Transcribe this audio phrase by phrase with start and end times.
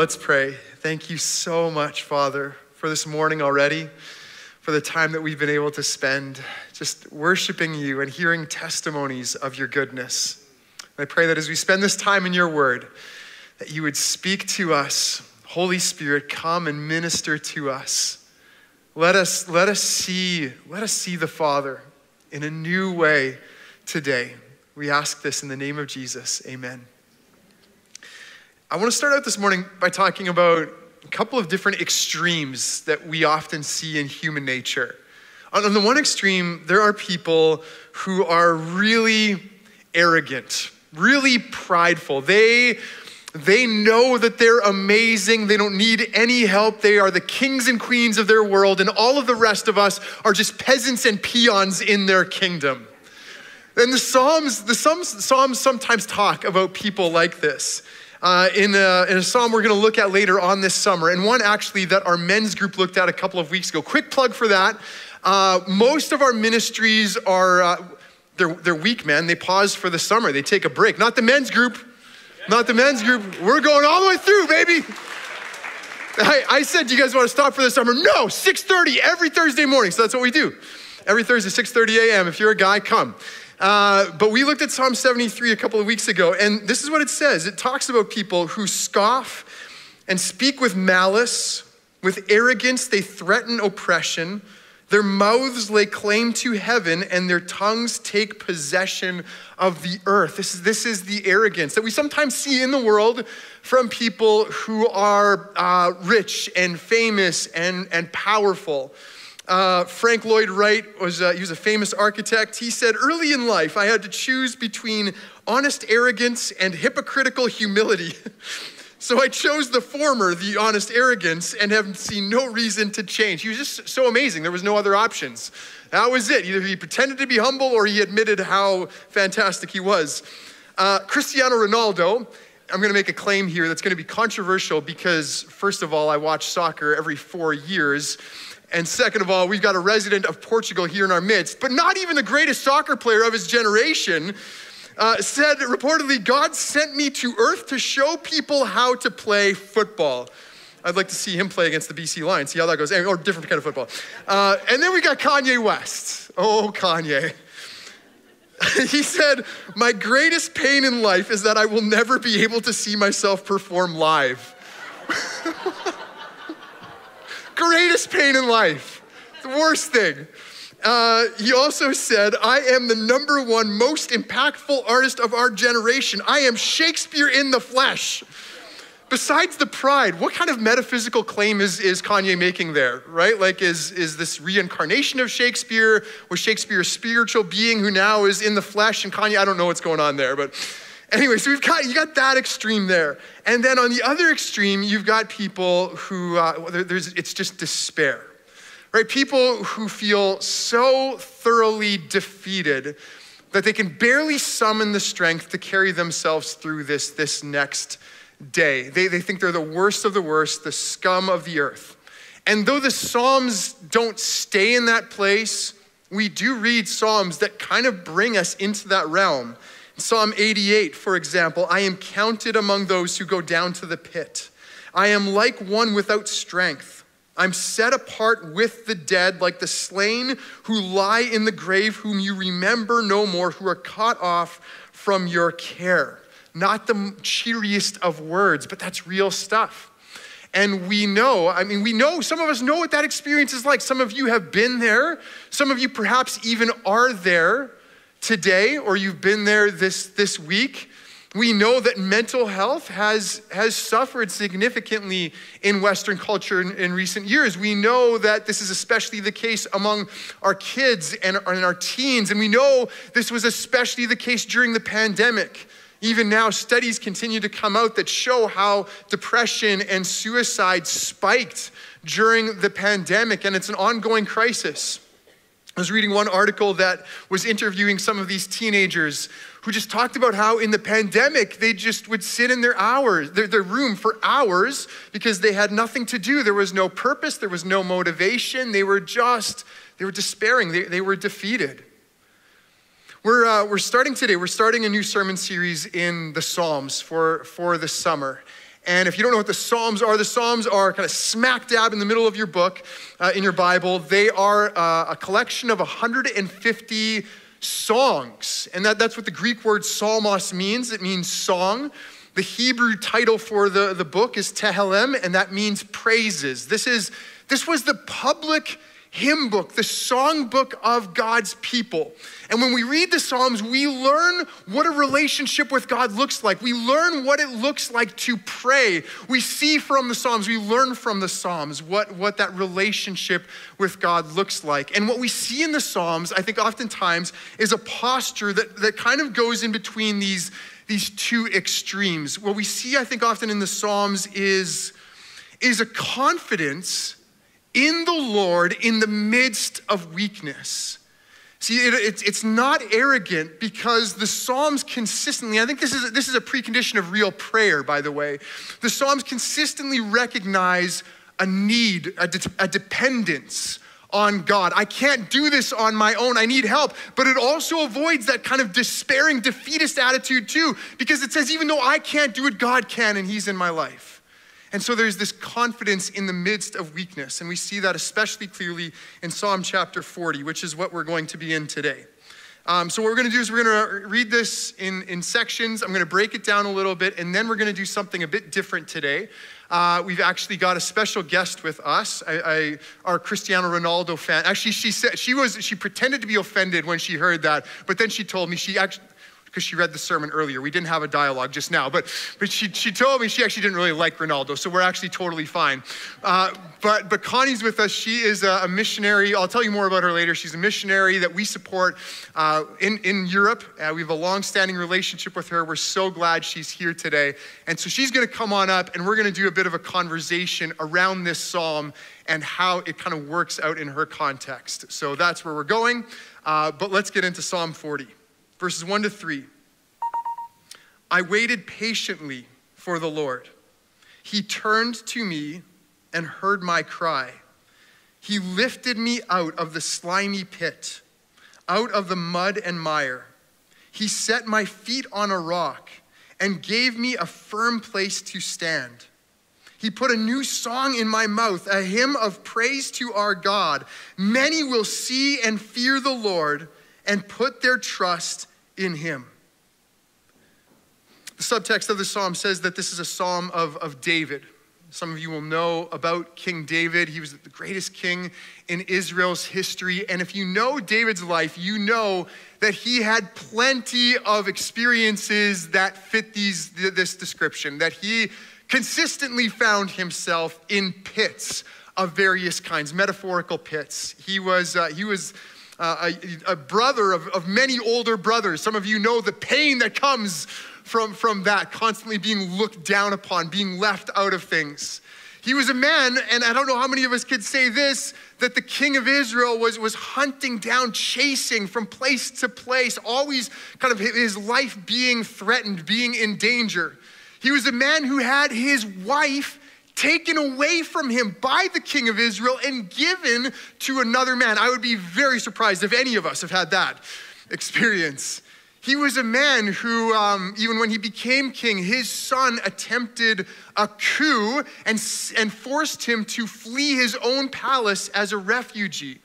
[0.00, 0.54] Let's pray.
[0.78, 3.90] Thank you so much, Father, for this morning already,
[4.62, 6.40] for the time that we've been able to spend
[6.72, 10.42] just worshiping you and hearing testimonies of your goodness.
[10.96, 12.86] And I pray that as we spend this time in your word,
[13.58, 15.20] that you would speak to us.
[15.44, 18.26] Holy Spirit, come and minister to us.
[18.94, 21.82] Let us, let us see, let us see the Father
[22.32, 23.36] in a new way
[23.84, 24.32] today.
[24.74, 26.40] We ask this in the name of Jesus.
[26.46, 26.86] Amen.
[28.72, 30.68] I want to start out this morning by talking about
[31.02, 34.94] a couple of different extremes that we often see in human nature.
[35.52, 39.42] On the one extreme, there are people who are really
[39.92, 42.20] arrogant, really prideful.
[42.20, 42.78] They
[43.32, 45.48] they know that they're amazing.
[45.48, 46.80] They don't need any help.
[46.80, 49.78] They are the kings and queens of their world, and all of the rest of
[49.78, 52.86] us are just peasants and peons in their kingdom.
[53.76, 57.82] And the Psalms, the Psalms, Psalms sometimes talk about people like this
[58.22, 61.08] uh, in, a, in a psalm we're going to look at later on this summer,
[61.10, 63.80] and one actually that our men's group looked at a couple of weeks ago.
[63.80, 64.78] Quick plug for that.
[65.24, 67.76] Uh, most of our ministries are, uh,
[68.36, 69.26] they're, they're weak, man.
[69.26, 70.98] They pause for the summer, they take a break.
[70.98, 71.78] Not the men's group,
[72.48, 73.40] not the men's group.
[73.40, 74.86] We're going all the way through, baby.
[76.18, 77.94] I, I said, do you guys want to stop for the summer?
[77.94, 79.92] No, 6.30 every Thursday morning.
[79.92, 80.54] So that's what we do.
[81.06, 82.28] Every Thursday, 6.30 a.m.
[82.28, 83.14] If you're a guy, come.
[83.60, 86.90] Uh, but we looked at Psalm 73 a couple of weeks ago, and this is
[86.90, 89.44] what it says it talks about people who scoff
[90.08, 91.62] and speak with malice,
[92.02, 94.40] with arrogance, they threaten oppression.
[94.88, 99.24] Their mouths lay claim to heaven, and their tongues take possession
[99.58, 100.38] of the earth.
[100.38, 103.24] This is, this is the arrogance that we sometimes see in the world
[103.62, 108.92] from people who are uh, rich and famous and, and powerful.
[109.50, 112.56] Uh, Frank Lloyd Wright was uh, he was a famous architect.
[112.56, 115.12] He said, "Early in life, I had to choose between
[115.44, 118.14] honest arrogance and hypocritical humility."
[119.00, 123.42] so I chose the former, the honest arrogance, and have seen no reason to change.
[123.42, 124.44] He was just so amazing.
[124.44, 125.50] There was no other options.
[125.90, 126.44] That was it.
[126.44, 130.22] Either he pretended to be humble or he admitted how fantastic he was.
[130.78, 132.24] Uh, Cristiano Ronaldo.
[132.72, 135.92] I'm going to make a claim here that's going to be controversial because, first of
[135.92, 138.16] all, I watch soccer every four years.
[138.72, 141.72] And second of all, we've got a resident of Portugal here in our midst, but
[141.72, 144.34] not even the greatest soccer player of his generation.
[144.96, 150.28] Uh, said reportedly, God sent me to earth to show people how to play football.
[150.84, 153.16] I'd like to see him play against the BC Lions, see how that goes, or
[153.16, 153.88] different kind of football.
[154.26, 156.30] Uh, and then we got Kanye West.
[156.36, 157.34] Oh, Kanye.
[158.90, 159.44] he said,
[159.74, 163.44] My greatest pain in life is that I will never be able to see myself
[163.44, 164.54] perform live.
[167.60, 169.02] greatest pain in life,
[169.42, 170.26] the worst thing.
[170.82, 176.22] Uh, he also said, I am the number one most impactful artist of our generation.
[176.26, 178.24] I am Shakespeare in the flesh.
[179.10, 183.38] Besides the pride, what kind of metaphysical claim is, is Kanye making there, right?
[183.38, 186.04] Like, is, is this reincarnation of Shakespeare?
[186.30, 189.04] Was Shakespeare a spiritual being who now is in the flesh?
[189.04, 190.54] And Kanye, I don't know what's going on there, but
[191.12, 193.18] Anyway, so we've got, you got that extreme there.
[193.44, 198.26] And then on the other extreme, you've got people who, uh, there's, it's just despair,
[198.92, 199.08] right?
[199.08, 202.96] People who feel so thoroughly defeated
[203.52, 207.98] that they can barely summon the strength to carry themselves through this, this next
[208.52, 208.88] day.
[208.88, 211.96] They, they think they're the worst of the worst, the scum of the earth.
[212.46, 215.74] And though the Psalms don't stay in that place,
[216.10, 219.56] we do read Psalms that kind of bring us into that realm.
[220.00, 224.50] Psalm 88, for example, I am counted among those who go down to the pit.
[224.94, 227.04] I am like one without strength.
[227.36, 232.20] I'm set apart with the dead, like the slain who lie in the grave, whom
[232.20, 234.60] you remember no more, who are cut off
[234.92, 236.18] from your care.
[236.54, 239.90] Not the cheeriest of words, but that's real stuff.
[240.52, 243.64] And we know, I mean, we know, some of us know what that experience is
[243.64, 243.80] like.
[243.80, 245.20] Some of you have been there,
[245.50, 247.70] some of you perhaps even are there
[248.20, 250.90] today or you've been there this, this week,
[251.34, 255.32] we know that mental health has, has suffered significantly
[255.62, 257.56] in Western culture in, in, recent years.
[257.56, 260.08] We know that this is especially the case among
[260.42, 264.72] our kids and, and our teens, and we know this was especially the case during
[264.72, 265.68] the pandemic.
[266.00, 271.70] Even now, studies continue to come out that show how depression and suicide spiked
[272.04, 274.98] during the pandemic, and it's an ongoing crisis.
[275.76, 279.28] I was reading one article that was interviewing some of these teenagers
[279.62, 283.30] who just talked about how in the pandemic they just would sit in their hours,
[283.32, 286.42] their, their room for hours because they had nothing to do.
[286.42, 288.72] There was no purpose, there was no motivation.
[288.72, 289.64] They were just,
[289.98, 291.84] they were despairing, they, they were defeated.
[293.22, 297.44] We're, uh, we're starting today, we're starting a new sermon series in the Psalms for,
[297.44, 298.42] for the summer.
[298.86, 301.68] And if you don't know what the Psalms are, the Psalms are kind of smack
[301.68, 302.82] dab in the middle of your book,
[303.18, 303.98] uh, in your Bible.
[303.98, 307.26] They are uh, a collection of 150
[307.60, 308.68] songs.
[308.72, 310.92] And that, that's what the Greek word psalmos means.
[310.92, 311.90] It means song.
[312.34, 316.68] The Hebrew title for the, the book is Tehillim, and that means praises.
[316.68, 317.10] This, is,
[317.48, 318.78] this was the public
[319.12, 322.12] hymn book, the song book of God's people.
[322.48, 326.62] And when we read the Psalms, we learn what a relationship with God looks like.
[326.62, 329.02] We learn what it looks like to pray.
[329.28, 333.46] We see from the Psalms, we learn from the Psalms what, what that relationship
[333.78, 334.96] with God looks like.
[334.96, 338.96] And what we see in the Psalms, I think oftentimes, is a posture that, that
[338.96, 340.52] kind of goes in between these,
[340.86, 342.38] these two extremes.
[342.38, 344.92] What we see, I think, often in the Psalms is,
[345.60, 347.16] is a confidence
[347.74, 350.98] in the Lord in the midst of weakness.
[351.60, 356.26] See, it, it, it's not arrogant because the Psalms consistently, I think this is, this
[356.26, 358.38] is a precondition of real prayer, by the way.
[358.80, 361.04] The Psalms consistently recognize
[361.38, 363.78] a need, a, de- a dependence
[364.12, 364.72] on God.
[364.74, 366.38] I can't do this on my own.
[366.38, 366.94] I need help.
[367.14, 371.68] But it also avoids that kind of despairing, defeatist attitude, too, because it says, even
[371.68, 374.09] though I can't do it, God can, and He's in my life.
[374.72, 377.40] And so there's this confidence in the midst of weakness.
[377.40, 381.26] And we see that especially clearly in Psalm chapter 40, which is what we're going
[381.28, 382.04] to be in today.
[382.66, 385.22] Um, so, what we're going to do is we're going to read this in, in
[385.22, 385.82] sections.
[385.82, 387.86] I'm going to break it down a little bit, and then we're going to do
[387.86, 389.28] something a bit different today.
[389.70, 394.44] Uh, we've actually got a special guest with us, I, I, our Cristiano Ronaldo fan.
[394.44, 397.96] Actually, she said she was she pretended to be offended when she heard that, but
[397.96, 399.04] then she told me she actually
[399.50, 400.60] because she read the sermon earlier.
[400.60, 402.06] We didn't have a dialogue just now, but,
[402.38, 405.44] but she, she told me she actually didn't really like Ronaldo, so we're actually totally
[405.44, 405.82] fine.
[406.22, 407.90] Uh, but, but Connie's with us.
[407.90, 409.34] She is a, a, missionary.
[409.34, 410.36] I'll tell you more about her later.
[410.36, 411.96] She's a missionary that we support
[412.36, 413.64] uh, in, in Europe.
[413.80, 415.64] Uh, we have a long standing relationship with her.
[415.64, 417.34] We're so glad she's here today.
[417.66, 419.66] And so she's going to come on up, and we're going to do a bit
[419.66, 421.92] of a conversation around this psalm
[422.26, 424.92] and how it kind of works out in her context.
[424.92, 426.04] So that's where we're going.
[426.46, 428.06] Uh, but let's get into Psalm 40
[428.60, 429.44] verses 1 to 3.
[431.10, 433.48] I waited patiently for the Lord.
[434.22, 435.62] He turned to me
[436.12, 437.30] and heard my cry.
[438.20, 441.00] He lifted me out of the slimy pit,
[441.70, 443.24] out of the mud and mire.
[443.90, 445.88] He set my feet on a rock
[446.38, 449.06] and gave me a firm place to stand.
[449.78, 453.86] He put a new song in my mouth, a hymn of praise to our God.
[454.18, 456.68] Many will see and fear the Lord
[457.06, 458.46] and put their trust
[458.80, 459.26] in him.
[461.36, 464.42] The subtext of the psalm says that this is a psalm of, of David.
[464.90, 467.08] Some of you will know about King David.
[467.08, 468.32] He was the greatest king
[468.66, 470.08] in Israel's history.
[470.08, 472.26] And if you know David's life, you know
[472.58, 478.30] that he had plenty of experiences that fit these, this description, that he
[478.66, 481.62] consistently found himself in pits
[481.96, 484.16] of various kinds, metaphorical pits.
[484.24, 485.34] He was, uh, he was
[485.80, 486.12] uh,
[486.46, 488.60] a, a, brother of, of many older brothers.
[488.60, 493.14] Some of you know the pain that comes from, from that, constantly being looked down
[493.14, 495.00] upon, being left out of things.
[495.42, 498.12] He was a man, and I don't know how many of us could say this,
[498.40, 503.48] that the king of Israel was, was hunting down, chasing from place to place, always
[503.78, 506.98] kind of his life being threatened, being in danger.
[507.40, 509.58] He was a man who had his wife
[509.94, 514.58] taken away from him by the king of Israel and given to another man.
[514.58, 517.02] I would be very surprised if any of us have had that
[517.50, 518.42] experience.
[518.82, 523.86] He was a man who, um, even when he became king, his son attempted a
[523.86, 525.02] coup and,
[525.36, 529.18] and forced him to flee his own palace as a refugee.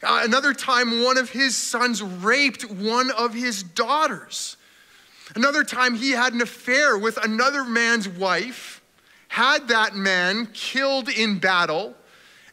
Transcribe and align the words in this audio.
Uh, 0.00 0.20
another 0.22 0.54
time, 0.54 1.02
one 1.02 1.18
of 1.18 1.30
his 1.30 1.56
sons 1.56 2.02
raped 2.02 2.70
one 2.70 3.10
of 3.12 3.34
his 3.34 3.64
daughters. 3.64 4.56
Another 5.34 5.64
time, 5.64 5.96
he 5.96 6.12
had 6.12 6.32
an 6.32 6.42
affair 6.42 6.96
with 6.96 7.16
another 7.16 7.64
man's 7.64 8.08
wife 8.08 8.80
had 9.34 9.66
that 9.66 9.96
man 9.96 10.46
killed 10.52 11.08
in 11.08 11.40
battle. 11.40 11.92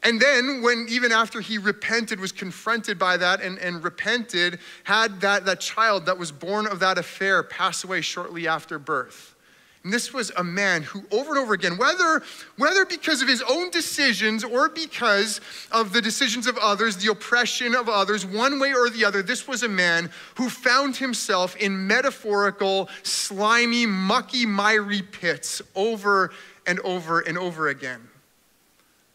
And 0.02 0.20
then, 0.20 0.64
when 0.64 0.88
even 0.90 1.12
after 1.12 1.40
he 1.40 1.60
repented, 1.60 2.20
was 2.20 2.32
confronted 2.32 2.98
by 2.98 3.18
that 3.18 3.40
and, 3.40 3.60
and 3.60 3.84
repented, 3.84 4.58
had 4.84 5.22
that, 5.22 5.46
that 5.46 5.60
child 5.60 6.08
that 6.08 6.18
was 6.18 6.32
born 6.32 6.66
of 6.66 6.80
that 6.80 6.98
affair 6.98 7.44
pass 7.44 7.84
away 7.84 8.02
shortly 8.02 8.48
after 8.48 8.80
birth. 8.80 9.36
And 9.84 9.94
this 9.94 10.12
was 10.12 10.32
a 10.38 10.44
man 10.44 10.82
who, 10.82 11.04
over 11.12 11.30
and 11.30 11.40
over 11.40 11.54
again, 11.54 11.78
whether, 11.78 12.24
whether 12.58 12.84
because 12.86 13.22
of 13.22 13.28
his 13.28 13.44
own 13.48 13.70
decisions 13.70 14.44
or 14.44 14.68
because 14.70 15.40
of 15.72 15.94
the 15.94 16.02
decisions 16.02 16.48
of 16.48 16.58
others, 16.58 16.98
the 16.98 17.12
oppression 17.12 17.76
of 17.76 17.90
others, 17.90 18.26
one 18.26 18.60
way 18.60 18.74
or 18.74 18.90
the 18.90 19.06
other, 19.06 19.22
this 19.22 19.48
was 19.48 19.62
a 19.62 19.70
man 19.70 20.10
who 20.36 20.50
found 20.50 20.96
himself 20.96 21.56
in 21.58 21.86
metaphorical, 21.86 22.90
slimy, 23.04 23.86
mucky, 23.86 24.48
miry 24.48 25.04
pits 25.04 25.62
over 25.76 26.32
and 26.72 26.80
over 26.86 27.20
and 27.20 27.38
over 27.38 27.68
again. 27.68 28.00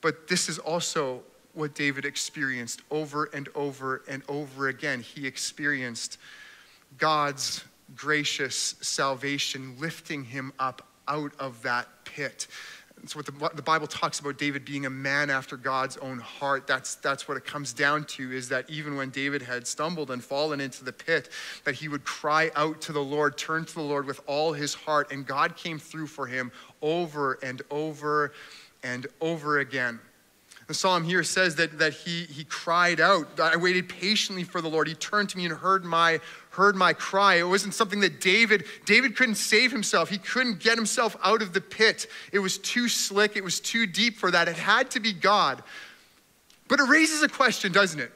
But 0.03 0.29
this 0.29 0.51
is 0.51 0.59
also 0.59 1.23
what 1.55 1.75
David 1.75 2.05
experienced 2.05 2.83
over 2.91 3.31
and 3.33 3.49
over 3.55 4.03
and 4.07 4.23
over 4.29 4.69
again. 4.69 5.01
He 5.01 5.27
experienced 5.27 6.19
God's 6.99 7.65
gracious 7.97 8.75
salvation 8.83 9.75
lifting 9.79 10.23
him 10.23 10.53
up 10.59 10.87
out 11.09 11.33
of 11.39 11.63
that 11.63 11.89
pit. 12.05 12.47
It's 13.03 13.15
what 13.15 13.27
the, 13.27 13.51
the 13.55 13.63
Bible 13.63 13.87
talks 13.87 14.21
about 14.21 14.39
David 14.39 14.65
being 14.65 14.87
a 14.87 14.91
man 14.91 15.31
after 15.31 15.57
God's 15.57 15.97
own 15.99 16.19
heart. 16.19 16.67
That's, 16.67 16.97
that's 16.97 17.29
what 17.29 17.37
it 17.37 17.45
comes 17.45 17.73
down 17.73 18.05
to 18.05 18.33
is 18.33 18.49
that 18.49 18.69
even 18.69 18.97
when 18.97 19.11
David 19.11 19.43
had 19.43 19.67
stumbled 19.67 20.11
and 20.11 20.25
fallen 20.25 20.61
into 20.61 20.83
the 20.83 20.93
pit, 20.93 21.29
that 21.65 21.75
he 21.75 21.89
would 21.89 22.05
cry 22.05 22.51
out 22.57 22.81
to 22.83 22.93
the 22.93 23.03
Lord, 23.03 23.37
turn 23.37 23.65
to 23.65 23.75
the 23.75 23.83
Lord 23.83 24.07
with 24.07 24.21
all 24.27 24.53
his 24.53 24.75
heart, 24.75 25.13
and 25.13 25.27
God 25.27 25.57
came 25.57 25.79
through 25.79 26.07
for 26.07 26.27
him 26.27 26.51
over 26.83 27.39
and 27.43 27.63
over 27.71 28.33
and 28.83 29.07
over 29.21 29.59
again. 29.59 30.01
The 30.67 30.75
psalm 30.75 31.05
here 31.05 31.23
says 31.23 31.55
that, 31.57 31.79
that 31.79 31.93
he, 31.93 32.25
he 32.25 32.43
cried 32.43 33.01
out. 33.01 33.39
I 33.39 33.57
waited 33.57 33.89
patiently 33.89 34.43
for 34.43 34.61
the 34.61 34.69
Lord. 34.69 34.89
He 34.89 34.95
turned 34.95 35.29
to 35.29 35.37
me 35.37 35.45
and 35.45 35.55
heard 35.55 35.85
my, 35.85 36.21
heard 36.51 36.75
my 36.75 36.93
cry. 36.93 37.37
It 37.37 37.45
wasn't 37.45 37.75
something 37.75 38.01
that 38.01 38.21
David, 38.21 38.65
David 38.85 39.17
couldn't 39.17 39.37
save 39.37 39.71
himself. 39.71 40.11
He 40.11 40.19
couldn't 40.19 40.59
get 40.59 40.77
himself 40.77 41.17
out 41.23 41.41
of 41.41 41.53
the 41.53 41.61
pit. 41.61 42.09
It 42.33 42.41
was 42.41 42.59
too 42.59 42.89
slick. 42.89 43.37
It 43.37 43.45
was 43.45 43.61
too 43.61 43.87
deep 43.87 44.17
for 44.17 44.33
that. 44.33 44.49
It 44.49 44.57
had 44.57 44.91
to 44.93 45.01
be 45.01 45.13
God. 45.13 45.63
But 46.67 46.81
it 46.81 46.89
raises 46.89 47.23
a 47.23 47.29
question, 47.29 47.71
doesn't 47.71 48.01
it? 48.01 48.11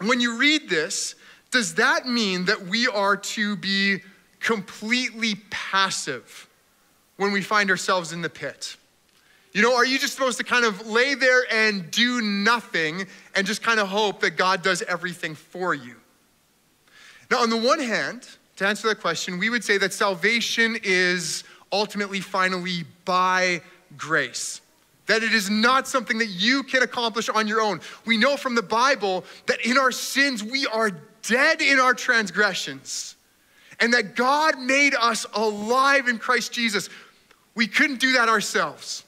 When 0.00 0.20
you 0.20 0.38
read 0.38 0.70
this, 0.70 1.16
does 1.50 1.74
that 1.74 2.06
mean 2.06 2.46
that 2.46 2.66
we 2.66 2.88
are 2.88 3.16
to 3.16 3.56
be 3.56 3.98
completely 4.40 5.34
passive 5.50 6.48
when 7.16 7.30
we 7.30 7.42
find 7.42 7.70
ourselves 7.70 8.12
in 8.12 8.22
the 8.22 8.30
pit? 8.30 8.76
You 9.52 9.60
know, 9.60 9.74
are 9.74 9.84
you 9.84 9.98
just 9.98 10.14
supposed 10.14 10.38
to 10.38 10.44
kind 10.44 10.64
of 10.64 10.86
lay 10.86 11.14
there 11.14 11.42
and 11.52 11.90
do 11.90 12.22
nothing 12.22 13.06
and 13.34 13.46
just 13.46 13.62
kind 13.62 13.78
of 13.78 13.88
hope 13.88 14.20
that 14.20 14.30
God 14.30 14.62
does 14.62 14.82
everything 14.82 15.34
for 15.34 15.74
you? 15.74 15.96
Now, 17.30 17.42
on 17.42 17.50
the 17.50 17.58
one 17.58 17.78
hand, 17.78 18.28
to 18.56 18.66
answer 18.66 18.88
that 18.88 19.00
question, 19.00 19.38
we 19.38 19.50
would 19.50 19.62
say 19.62 19.76
that 19.78 19.92
salvation 19.92 20.78
is 20.82 21.44
ultimately, 21.70 22.20
finally, 22.20 22.84
by 23.04 23.60
grace. 23.96 24.62
That 25.06 25.22
it 25.22 25.34
is 25.34 25.50
not 25.50 25.86
something 25.86 26.16
that 26.18 26.28
you 26.28 26.62
can 26.62 26.82
accomplish 26.82 27.28
on 27.28 27.46
your 27.46 27.60
own. 27.60 27.80
We 28.06 28.16
know 28.16 28.36
from 28.36 28.54
the 28.54 28.62
Bible 28.62 29.24
that 29.46 29.66
in 29.66 29.76
our 29.76 29.92
sins 29.92 30.42
we 30.42 30.66
are 30.66 30.92
dead 31.22 31.60
in 31.60 31.78
our 31.78 31.94
transgressions, 31.94 33.16
and 33.80 33.92
that 33.94 34.16
God 34.16 34.58
made 34.58 34.94
us 34.94 35.26
alive 35.34 36.08
in 36.08 36.18
Christ 36.18 36.52
Jesus. 36.52 36.88
We 37.54 37.66
couldn't 37.66 38.00
do 38.00 38.12
that 38.12 38.28
ourselves. 38.28 39.04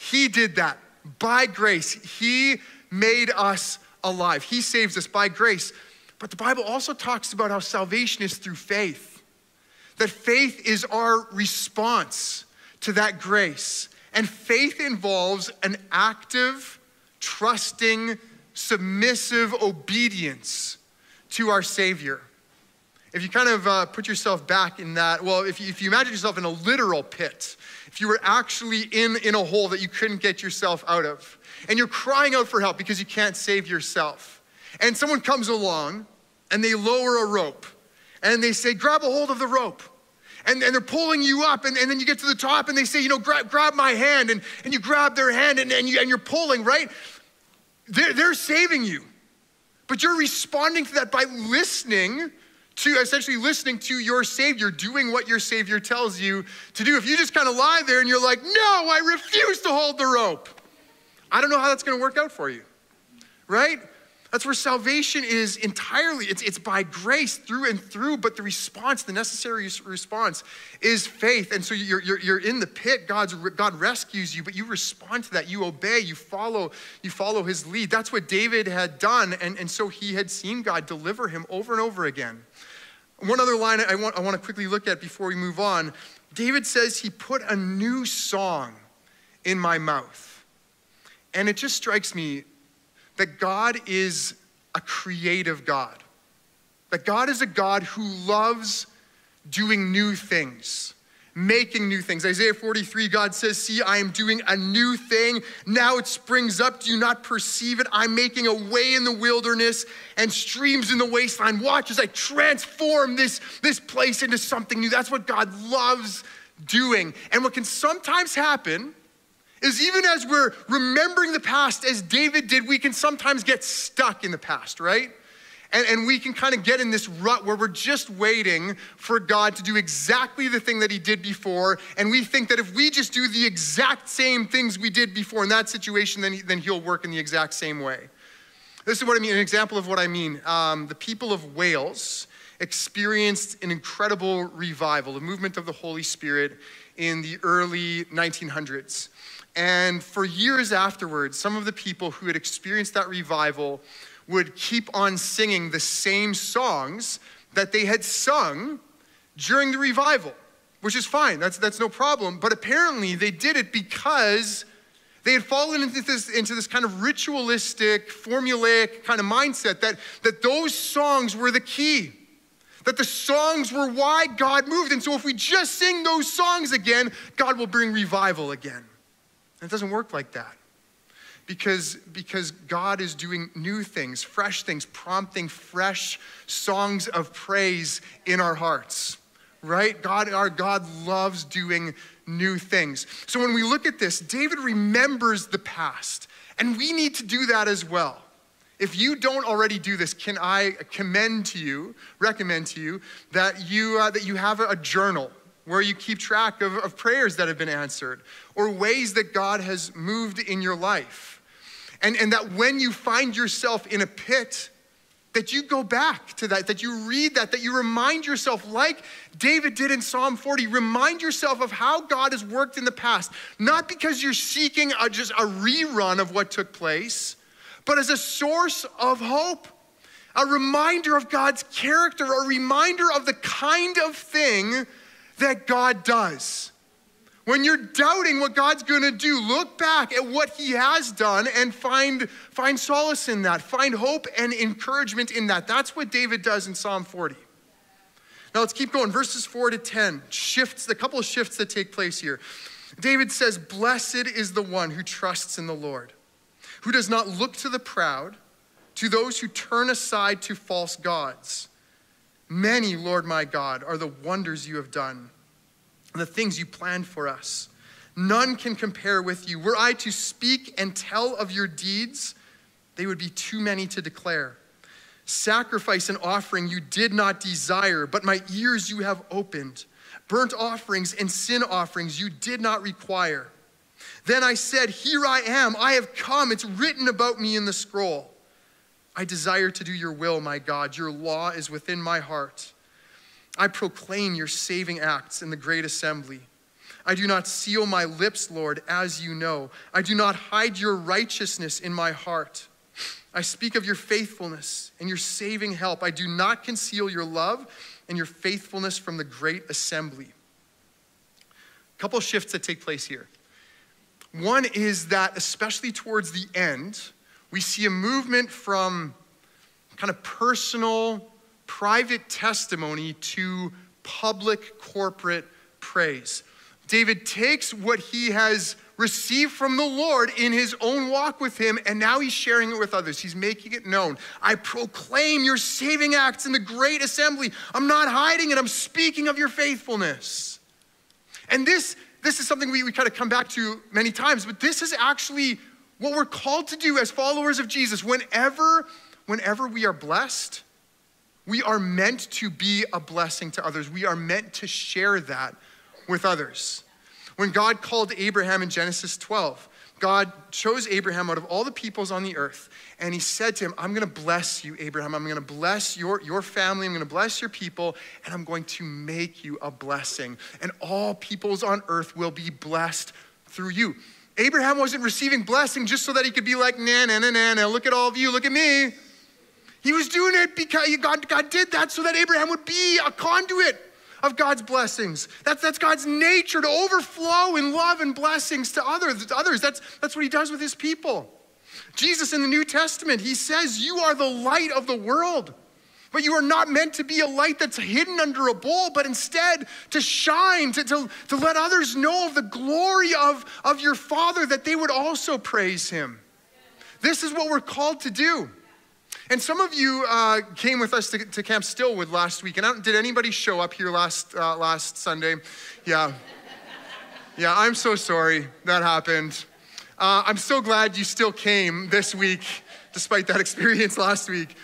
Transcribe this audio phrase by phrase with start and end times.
[0.00, 0.78] He did that
[1.18, 1.92] by grace.
[2.20, 4.44] He made us alive.
[4.44, 5.72] He saves us by grace.
[6.20, 9.22] But the Bible also talks about how salvation is through faith,
[9.96, 12.44] that faith is our response
[12.82, 13.88] to that grace.
[14.14, 16.78] And faith involves an active,
[17.18, 18.18] trusting,
[18.54, 20.78] submissive obedience
[21.30, 22.20] to our Savior.
[23.12, 25.88] If you kind of uh, put yourself back in that, well, if you, if you
[25.88, 27.56] imagine yourself in a literal pit,
[28.00, 31.38] you were actually in, in a hole that you couldn't get yourself out of,
[31.68, 34.42] and you're crying out for help because you can't save yourself,
[34.80, 36.06] and someone comes along
[36.50, 37.66] and they lower a rope
[38.22, 39.82] and they say, grab a hold of the rope.
[40.46, 42.78] And, and they're pulling you up, and, and then you get to the top and
[42.78, 45.70] they say, you know, grab, grab my hand, and, and you grab their hand and,
[45.70, 46.90] and, you, and you're pulling, right?
[47.86, 49.04] They're, they're saving you.
[49.88, 52.30] But you're responding to that by listening
[52.78, 56.44] to essentially listening to your Savior, doing what your Savior tells you
[56.74, 56.96] to do.
[56.96, 59.98] If you just kind of lie there and you're like, no, I refuse to hold
[59.98, 60.48] the rope,
[61.30, 62.62] I don't know how that's going to work out for you,
[63.48, 63.80] right?
[64.30, 69.02] That's where salvation is entirely, it's, it's by grace through and through, but the response,
[69.02, 70.44] the necessary response
[70.82, 71.50] is faith.
[71.50, 75.24] And so you're, you're, you're in the pit, God's, God rescues you, but you respond
[75.24, 75.48] to that.
[75.48, 77.90] You obey, you follow, you follow his lead.
[77.90, 79.34] That's what David had done.
[79.40, 82.44] And, and so he had seen God deliver him over and over again.
[83.20, 85.92] One other line I want, I want to quickly look at before we move on.
[86.34, 88.74] David says he put a new song
[89.44, 90.44] in my mouth.
[91.34, 92.44] And it just strikes me
[93.16, 94.34] that God is
[94.74, 96.02] a creative God,
[96.90, 98.86] that God is a God who loves
[99.50, 100.94] doing new things,
[101.38, 102.26] making new things.
[102.26, 105.40] Isaiah 43, God says, See, I am doing a new thing.
[105.66, 106.80] Now it springs up.
[106.80, 107.86] Do you not perceive it?
[107.92, 111.60] I'm making a way in the wilderness and streams in the wasteland.
[111.60, 114.90] Watch as I transform this, this place into something new.
[114.90, 116.24] That's what God loves
[116.66, 117.14] doing.
[117.30, 118.94] And what can sometimes happen
[119.62, 124.24] is even as we're remembering the past, as David did, we can sometimes get stuck
[124.24, 125.10] in the past, right?
[125.72, 129.20] And, and we can kind of get in this rut where we're just waiting for
[129.20, 131.78] God to do exactly the thing that He did before.
[131.96, 135.42] And we think that if we just do the exact same things we did before
[135.42, 138.08] in that situation, then, he, then He'll work in the exact same way.
[138.86, 140.40] This is what I mean, an example of what I mean.
[140.46, 142.26] Um, the people of Wales
[142.60, 146.56] experienced an incredible revival, a movement of the Holy Spirit
[146.96, 149.10] in the early 1900s.
[149.56, 153.80] And for years afterwards, some of the people who had experienced that revival
[154.28, 157.18] would keep on singing the same songs
[157.54, 158.78] that they had sung
[159.36, 160.34] during the revival,
[160.82, 161.40] which is fine.
[161.40, 162.38] That's, that's no problem.
[162.38, 164.64] But apparently, they did it because
[165.24, 169.98] they had fallen into this, into this kind of ritualistic, formulaic kind of mindset that,
[170.22, 172.12] that those songs were the key.
[172.84, 174.92] That the songs were why God moved.
[174.92, 178.84] And so, if we just sing those songs again, God will bring revival again.
[179.60, 180.57] It doesn't work like that.
[181.48, 188.38] Because, because God is doing new things, fresh things, prompting fresh songs of praise in
[188.38, 189.16] our hearts.
[189.62, 190.00] Right?
[190.00, 191.94] God, our God loves doing
[192.28, 193.06] new things.
[193.26, 196.28] So when we look at this, David remembers the past,
[196.58, 198.22] and we need to do that as well.
[198.78, 203.00] If you don't already do this, can I commend to you, recommend to you,
[203.32, 205.32] that you, uh, that you have a journal
[205.64, 208.22] where you keep track of, of prayers that have been answered
[208.54, 211.37] or ways that God has moved in your life.
[212.00, 214.70] And, and that when you find yourself in a pit,
[215.34, 219.02] that you go back to that, that you read that, that you remind yourself, like
[219.38, 223.32] David did in Psalm 40, remind yourself of how God has worked in the past,
[223.58, 227.36] not because you're seeking a, just a rerun of what took place,
[227.84, 229.68] but as a source of hope,
[230.34, 234.86] a reminder of God's character, a reminder of the kind of thing
[235.38, 236.72] that God does.
[237.48, 241.48] When you're doubting what God's going to do, look back at what He has done
[241.56, 243.62] and find, find solace in that.
[243.62, 245.66] Find hope and encouragement in that.
[245.66, 247.36] That's what David does in Psalm 40.
[248.54, 249.10] Now let's keep going.
[249.10, 252.38] Verses 4 to 10 shifts, a couple of shifts that take place here.
[253.00, 256.12] David says, Blessed is the one who trusts in the Lord,
[256.82, 258.36] who does not look to the proud,
[258.96, 261.68] to those who turn aside to false gods.
[262.46, 265.30] Many, Lord my God, are the wonders you have done
[266.18, 267.68] the things you planned for us.
[268.16, 269.58] None can compare with you.
[269.58, 272.34] Were I to speak and tell of your deeds,
[272.96, 274.56] they would be too many to declare.
[275.24, 279.84] Sacrifice and offering you did not desire, but my ears you have opened.
[280.26, 283.48] Burnt offerings and sin offerings you did not require.
[284.24, 286.50] Then I said, Here I am, I have come.
[286.50, 288.30] It's written about me in the scroll.
[289.14, 290.96] I desire to do your will, my God.
[290.96, 292.72] Your law is within my heart.
[293.58, 296.40] I proclaim your saving acts in the great assembly.
[297.04, 299.70] I do not seal my lips, Lord, as you know.
[299.92, 302.68] I do not hide your righteousness in my heart.
[303.34, 306.02] I speak of your faithfulness and your saving help.
[306.02, 307.66] I do not conceal your love
[308.08, 310.28] and your faithfulness from the great assembly.
[311.46, 313.28] A couple shifts that take place here.
[314.32, 317.00] One is that, especially towards the end,
[317.50, 319.14] we see a movement from
[319.96, 321.26] kind of personal
[321.68, 323.70] private testimony to
[324.02, 325.44] public corporate
[325.78, 326.42] praise.
[326.88, 331.78] David takes what he has received from the Lord in his own walk with him,
[331.86, 333.20] and now he's sharing it with others.
[333.20, 334.18] He's making it known.
[334.42, 337.52] I proclaim your saving acts in the great assembly.
[337.74, 340.58] I'm not hiding it, I'm speaking of your faithfulness.
[341.50, 344.58] And this, this is something we, we kind of come back to many times, but
[344.58, 345.60] this is actually
[345.98, 348.02] what we're called to do as followers of Jesus.
[348.02, 348.86] Whenever,
[349.26, 350.62] whenever we are blessed,
[351.48, 353.90] we are meant to be a blessing to others.
[353.90, 355.56] We are meant to share that
[356.06, 356.84] with others.
[357.36, 359.66] When God called Abraham in Genesis 12,
[359.98, 362.68] God chose Abraham out of all the peoples on the earth,
[363.00, 365.14] and he said to him, I'm gonna bless you, Abraham.
[365.14, 368.84] I'm gonna bless your, your family, I'm gonna bless your people, and I'm going to
[368.84, 370.36] make you a blessing.
[370.60, 373.12] And all peoples on earth will be blessed
[373.46, 373.96] through you.
[374.36, 377.92] Abraham wasn't receiving blessing just so that he could be like, nah, nah, look at
[377.94, 378.92] all of you, look at me.
[379.80, 383.10] He was doing it because God, God did that so that Abraham would be a
[383.10, 383.80] conduit
[384.22, 385.28] of God's blessings.
[385.44, 389.24] That's, that's God's nature to overflow in love and blessings to others.
[389.26, 389.60] To others.
[389.60, 391.32] That's, that's what he does with his people.
[391.94, 395.54] Jesus in the New Testament, he says, You are the light of the world.
[396.10, 399.04] But you are not meant to be a light that's hidden under a bowl, but
[399.04, 403.94] instead to shine, to, to, to let others know of the glory of, of your
[403.94, 406.18] Father, that they would also praise him.
[407.02, 408.48] This is what we're called to do.
[409.30, 412.56] And some of you uh, came with us to, to, Camp Stillwood last week.
[412.56, 415.34] And did anybody show up here last, uh, last Sunday?
[415.84, 416.14] Yeah.
[417.36, 419.44] Yeah, I'm so sorry that happened.
[419.98, 422.42] Uh, I'm so glad you still came this week,
[422.94, 424.56] despite that experience last week.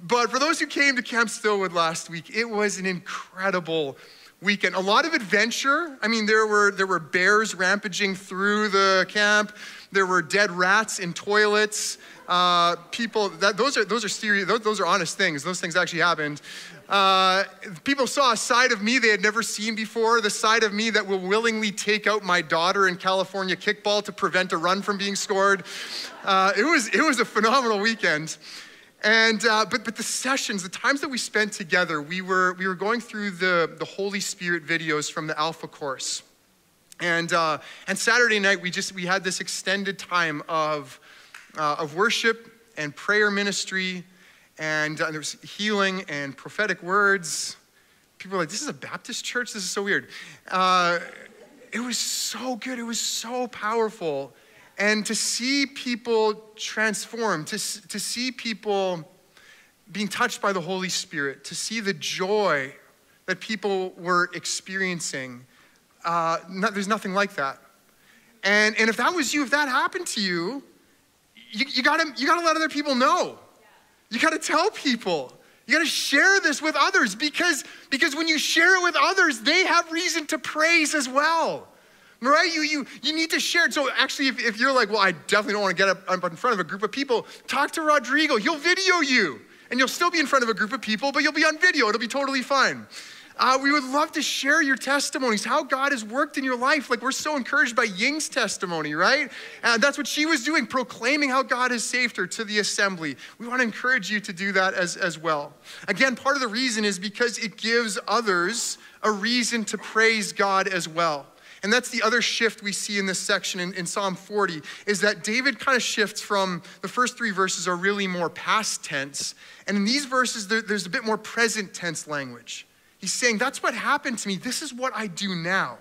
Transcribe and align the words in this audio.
But 0.00 0.32
for 0.32 0.40
those 0.40 0.58
who 0.58 0.66
came 0.66 0.96
to 0.96 1.02
Camp 1.02 1.28
Stillwood 1.28 1.72
last 1.72 2.10
week, 2.10 2.34
it 2.34 2.44
was 2.44 2.78
an 2.78 2.86
incredible 2.86 3.96
weekend. 4.42 4.74
A 4.74 4.80
lot 4.80 5.04
of 5.04 5.14
adventure. 5.14 5.96
I 6.02 6.08
mean, 6.08 6.26
there 6.26 6.46
were, 6.48 6.72
there 6.72 6.88
were 6.88 6.98
bears 6.98 7.54
rampaging 7.54 8.16
through 8.16 8.70
the 8.70 9.06
camp. 9.08 9.56
There 9.92 10.06
were 10.06 10.22
dead 10.22 10.50
rats 10.50 10.98
in 10.98 11.12
toilets 11.12 11.98
uh, 12.28 12.76
people, 12.90 13.30
that, 13.30 13.56
those, 13.56 13.76
are, 13.78 13.84
those, 13.84 14.04
are 14.04 14.08
serious, 14.08 14.46
those, 14.46 14.60
those, 14.60 14.80
are 14.80 14.86
honest 14.86 15.16
things. 15.16 15.42
Those 15.42 15.60
things 15.60 15.76
actually 15.76 16.00
happened. 16.00 16.42
Uh, 16.88 17.44
people 17.84 18.06
saw 18.06 18.32
a 18.32 18.36
side 18.36 18.70
of 18.70 18.82
me 18.82 18.98
they 18.98 19.08
had 19.08 19.22
never 19.22 19.42
seen 19.42 19.74
before, 19.74 20.20
the 20.20 20.30
side 20.30 20.62
of 20.62 20.74
me 20.74 20.90
that 20.90 21.06
will 21.06 21.20
willingly 21.20 21.72
take 21.72 22.06
out 22.06 22.22
my 22.22 22.42
daughter 22.42 22.86
in 22.86 22.96
California 22.96 23.56
kickball 23.56 24.04
to 24.04 24.12
prevent 24.12 24.52
a 24.52 24.58
run 24.58 24.82
from 24.82 24.98
being 24.98 25.16
scored. 25.16 25.64
Uh, 26.22 26.52
it, 26.56 26.64
was, 26.64 26.88
it 26.88 27.02
was 27.02 27.18
a 27.18 27.24
phenomenal 27.24 27.78
weekend. 27.78 28.36
And, 29.02 29.44
uh, 29.46 29.64
but, 29.70 29.84
but 29.84 29.96
the 29.96 30.02
sessions, 30.02 30.62
the 30.62 30.68
times 30.68 31.00
that 31.00 31.08
we 31.08 31.18
spent 31.18 31.52
together, 31.52 32.02
we 32.02 32.20
were, 32.20 32.54
we 32.54 32.66
were 32.66 32.74
going 32.74 33.00
through 33.00 33.32
the, 33.32 33.74
the 33.78 33.84
Holy 33.84 34.20
Spirit 34.20 34.66
videos 34.66 35.10
from 35.10 35.26
the 35.26 35.38
Alpha 35.38 35.68
course. 35.68 36.22
And, 37.00 37.32
uh, 37.32 37.58
and 37.86 37.96
Saturday 37.96 38.40
night, 38.40 38.60
we 38.60 38.70
just, 38.70 38.92
we 38.92 39.06
had 39.06 39.24
this 39.24 39.40
extended 39.40 39.98
time 39.98 40.42
of, 40.48 40.98
uh, 41.56 41.76
of 41.78 41.94
worship 41.94 42.50
and 42.76 42.94
prayer 42.94 43.30
ministry, 43.30 44.04
and 44.58 45.00
uh, 45.00 45.10
there 45.10 45.20
was 45.20 45.32
healing 45.42 46.04
and 46.08 46.36
prophetic 46.36 46.82
words. 46.82 47.56
People 48.18 48.36
were 48.36 48.42
like, 48.42 48.50
This 48.50 48.62
is 48.62 48.68
a 48.68 48.72
Baptist 48.72 49.24
church? 49.24 49.52
This 49.52 49.64
is 49.64 49.70
so 49.70 49.82
weird. 49.82 50.08
Uh, 50.50 50.98
it 51.72 51.80
was 51.80 51.98
so 51.98 52.56
good, 52.56 52.78
it 52.78 52.84
was 52.84 53.00
so 53.00 53.46
powerful. 53.48 54.32
And 54.78 55.04
to 55.06 55.14
see 55.14 55.66
people 55.66 56.34
transform, 56.54 57.44
to, 57.46 57.58
to 57.88 57.98
see 57.98 58.30
people 58.30 59.08
being 59.90 60.08
touched 60.08 60.40
by 60.40 60.52
the 60.52 60.60
Holy 60.60 60.88
Spirit, 60.88 61.44
to 61.44 61.54
see 61.54 61.80
the 61.80 61.94
joy 61.94 62.72
that 63.26 63.40
people 63.40 63.92
were 63.98 64.30
experiencing, 64.34 65.44
uh, 66.04 66.38
there's 66.72 66.88
nothing 66.88 67.12
like 67.12 67.34
that. 67.34 67.58
And, 68.44 68.76
and 68.78 68.88
if 68.88 68.96
that 68.98 69.12
was 69.12 69.34
you, 69.34 69.42
if 69.42 69.50
that 69.50 69.68
happened 69.68 70.06
to 70.08 70.20
you, 70.20 70.62
you, 71.50 71.66
you, 71.68 71.82
gotta, 71.82 72.12
you 72.16 72.26
gotta 72.26 72.44
let 72.44 72.56
other 72.56 72.68
people 72.68 72.94
know. 72.94 73.38
You 74.10 74.18
gotta 74.18 74.38
tell 74.38 74.70
people. 74.70 75.32
You 75.66 75.74
gotta 75.74 75.86
share 75.86 76.40
this 76.40 76.62
with 76.62 76.76
others 76.78 77.14
because, 77.14 77.64
because 77.90 78.16
when 78.16 78.26
you 78.26 78.38
share 78.38 78.76
it 78.76 78.82
with 78.82 78.96
others, 78.98 79.40
they 79.40 79.66
have 79.66 79.90
reason 79.92 80.26
to 80.28 80.38
praise 80.38 80.94
as 80.94 81.08
well. 81.08 81.68
Right? 82.20 82.52
You, 82.52 82.62
you, 82.62 82.86
you 83.02 83.14
need 83.14 83.30
to 83.30 83.38
share 83.38 83.66
it. 83.66 83.74
So, 83.74 83.88
actually, 83.96 84.26
if, 84.28 84.44
if 84.44 84.58
you're 84.58 84.72
like, 84.72 84.88
well, 84.88 84.98
I 84.98 85.12
definitely 85.12 85.52
don't 85.52 85.62
want 85.62 85.76
to 85.76 85.80
get 85.80 85.88
up, 85.88 86.10
up 86.10 86.24
in 86.24 86.36
front 86.36 86.54
of 86.54 86.58
a 86.58 86.64
group 86.64 86.82
of 86.82 86.90
people, 86.90 87.26
talk 87.46 87.70
to 87.72 87.82
Rodrigo. 87.82 88.36
He'll 88.36 88.58
video 88.58 88.96
you 89.00 89.40
and 89.70 89.78
you'll 89.78 89.88
still 89.88 90.10
be 90.10 90.18
in 90.18 90.26
front 90.26 90.42
of 90.42 90.48
a 90.48 90.54
group 90.54 90.72
of 90.72 90.80
people, 90.80 91.12
but 91.12 91.22
you'll 91.22 91.32
be 91.32 91.44
on 91.44 91.58
video. 91.58 91.88
It'll 91.88 92.00
be 92.00 92.08
totally 92.08 92.42
fine. 92.42 92.86
Uh, 93.38 93.58
we 93.62 93.70
would 93.70 93.84
love 93.84 94.10
to 94.12 94.22
share 94.22 94.62
your 94.62 94.76
testimonies, 94.76 95.44
how 95.44 95.62
God 95.62 95.92
has 95.92 96.04
worked 96.04 96.38
in 96.38 96.44
your 96.44 96.56
life. 96.56 96.90
Like 96.90 97.02
we're 97.02 97.12
so 97.12 97.36
encouraged 97.36 97.76
by 97.76 97.84
Ying's 97.84 98.28
testimony, 98.28 98.94
right? 98.94 99.30
And 99.62 99.82
that's 99.82 99.96
what 99.96 100.06
she 100.06 100.26
was 100.26 100.44
doing, 100.44 100.66
proclaiming 100.66 101.30
how 101.30 101.42
God 101.42 101.70
has 101.70 101.84
saved 101.84 102.16
her 102.16 102.26
to 102.26 102.44
the 102.44 102.58
assembly. 102.58 103.16
We 103.38 103.46
want 103.46 103.60
to 103.60 103.64
encourage 103.64 104.10
you 104.10 104.20
to 104.20 104.32
do 104.32 104.52
that 104.52 104.74
as, 104.74 104.96
as 104.96 105.18
well. 105.18 105.52
Again, 105.86 106.16
part 106.16 106.36
of 106.36 106.42
the 106.42 106.48
reason 106.48 106.84
is 106.84 106.98
because 106.98 107.38
it 107.38 107.56
gives 107.56 107.98
others 108.08 108.78
a 109.02 109.10
reason 109.10 109.64
to 109.66 109.78
praise 109.78 110.32
God 110.32 110.68
as 110.68 110.88
well. 110.88 111.26
And 111.62 111.72
that's 111.72 111.88
the 111.88 112.02
other 112.02 112.22
shift 112.22 112.62
we 112.62 112.72
see 112.72 112.98
in 112.98 113.06
this 113.06 113.18
section 113.18 113.58
in, 113.58 113.74
in, 113.74 113.84
Psalm 113.84 114.14
40 114.14 114.62
is 114.86 115.00
that 115.00 115.24
David 115.24 115.58
kind 115.58 115.74
of 115.74 115.82
shifts 115.82 116.20
from 116.20 116.62
the 116.82 116.88
first 116.88 117.18
three 117.18 117.32
verses 117.32 117.66
are 117.66 117.74
really 117.74 118.06
more 118.06 118.30
past 118.30 118.84
tense. 118.84 119.34
And 119.66 119.76
in 119.76 119.84
these 119.84 120.04
verses, 120.04 120.46
there, 120.46 120.62
there's 120.62 120.86
a 120.86 120.90
bit 120.90 121.04
more 121.04 121.18
present 121.18 121.74
tense 121.74 122.06
language. 122.06 122.67
He's 122.98 123.12
saying, 123.12 123.38
That's 123.38 123.62
what 123.62 123.74
happened 123.74 124.18
to 124.18 124.28
me. 124.28 124.36
This 124.36 124.62
is 124.62 124.74
what 124.74 124.92
I 124.94 125.06
do 125.06 125.34
now. 125.34 125.78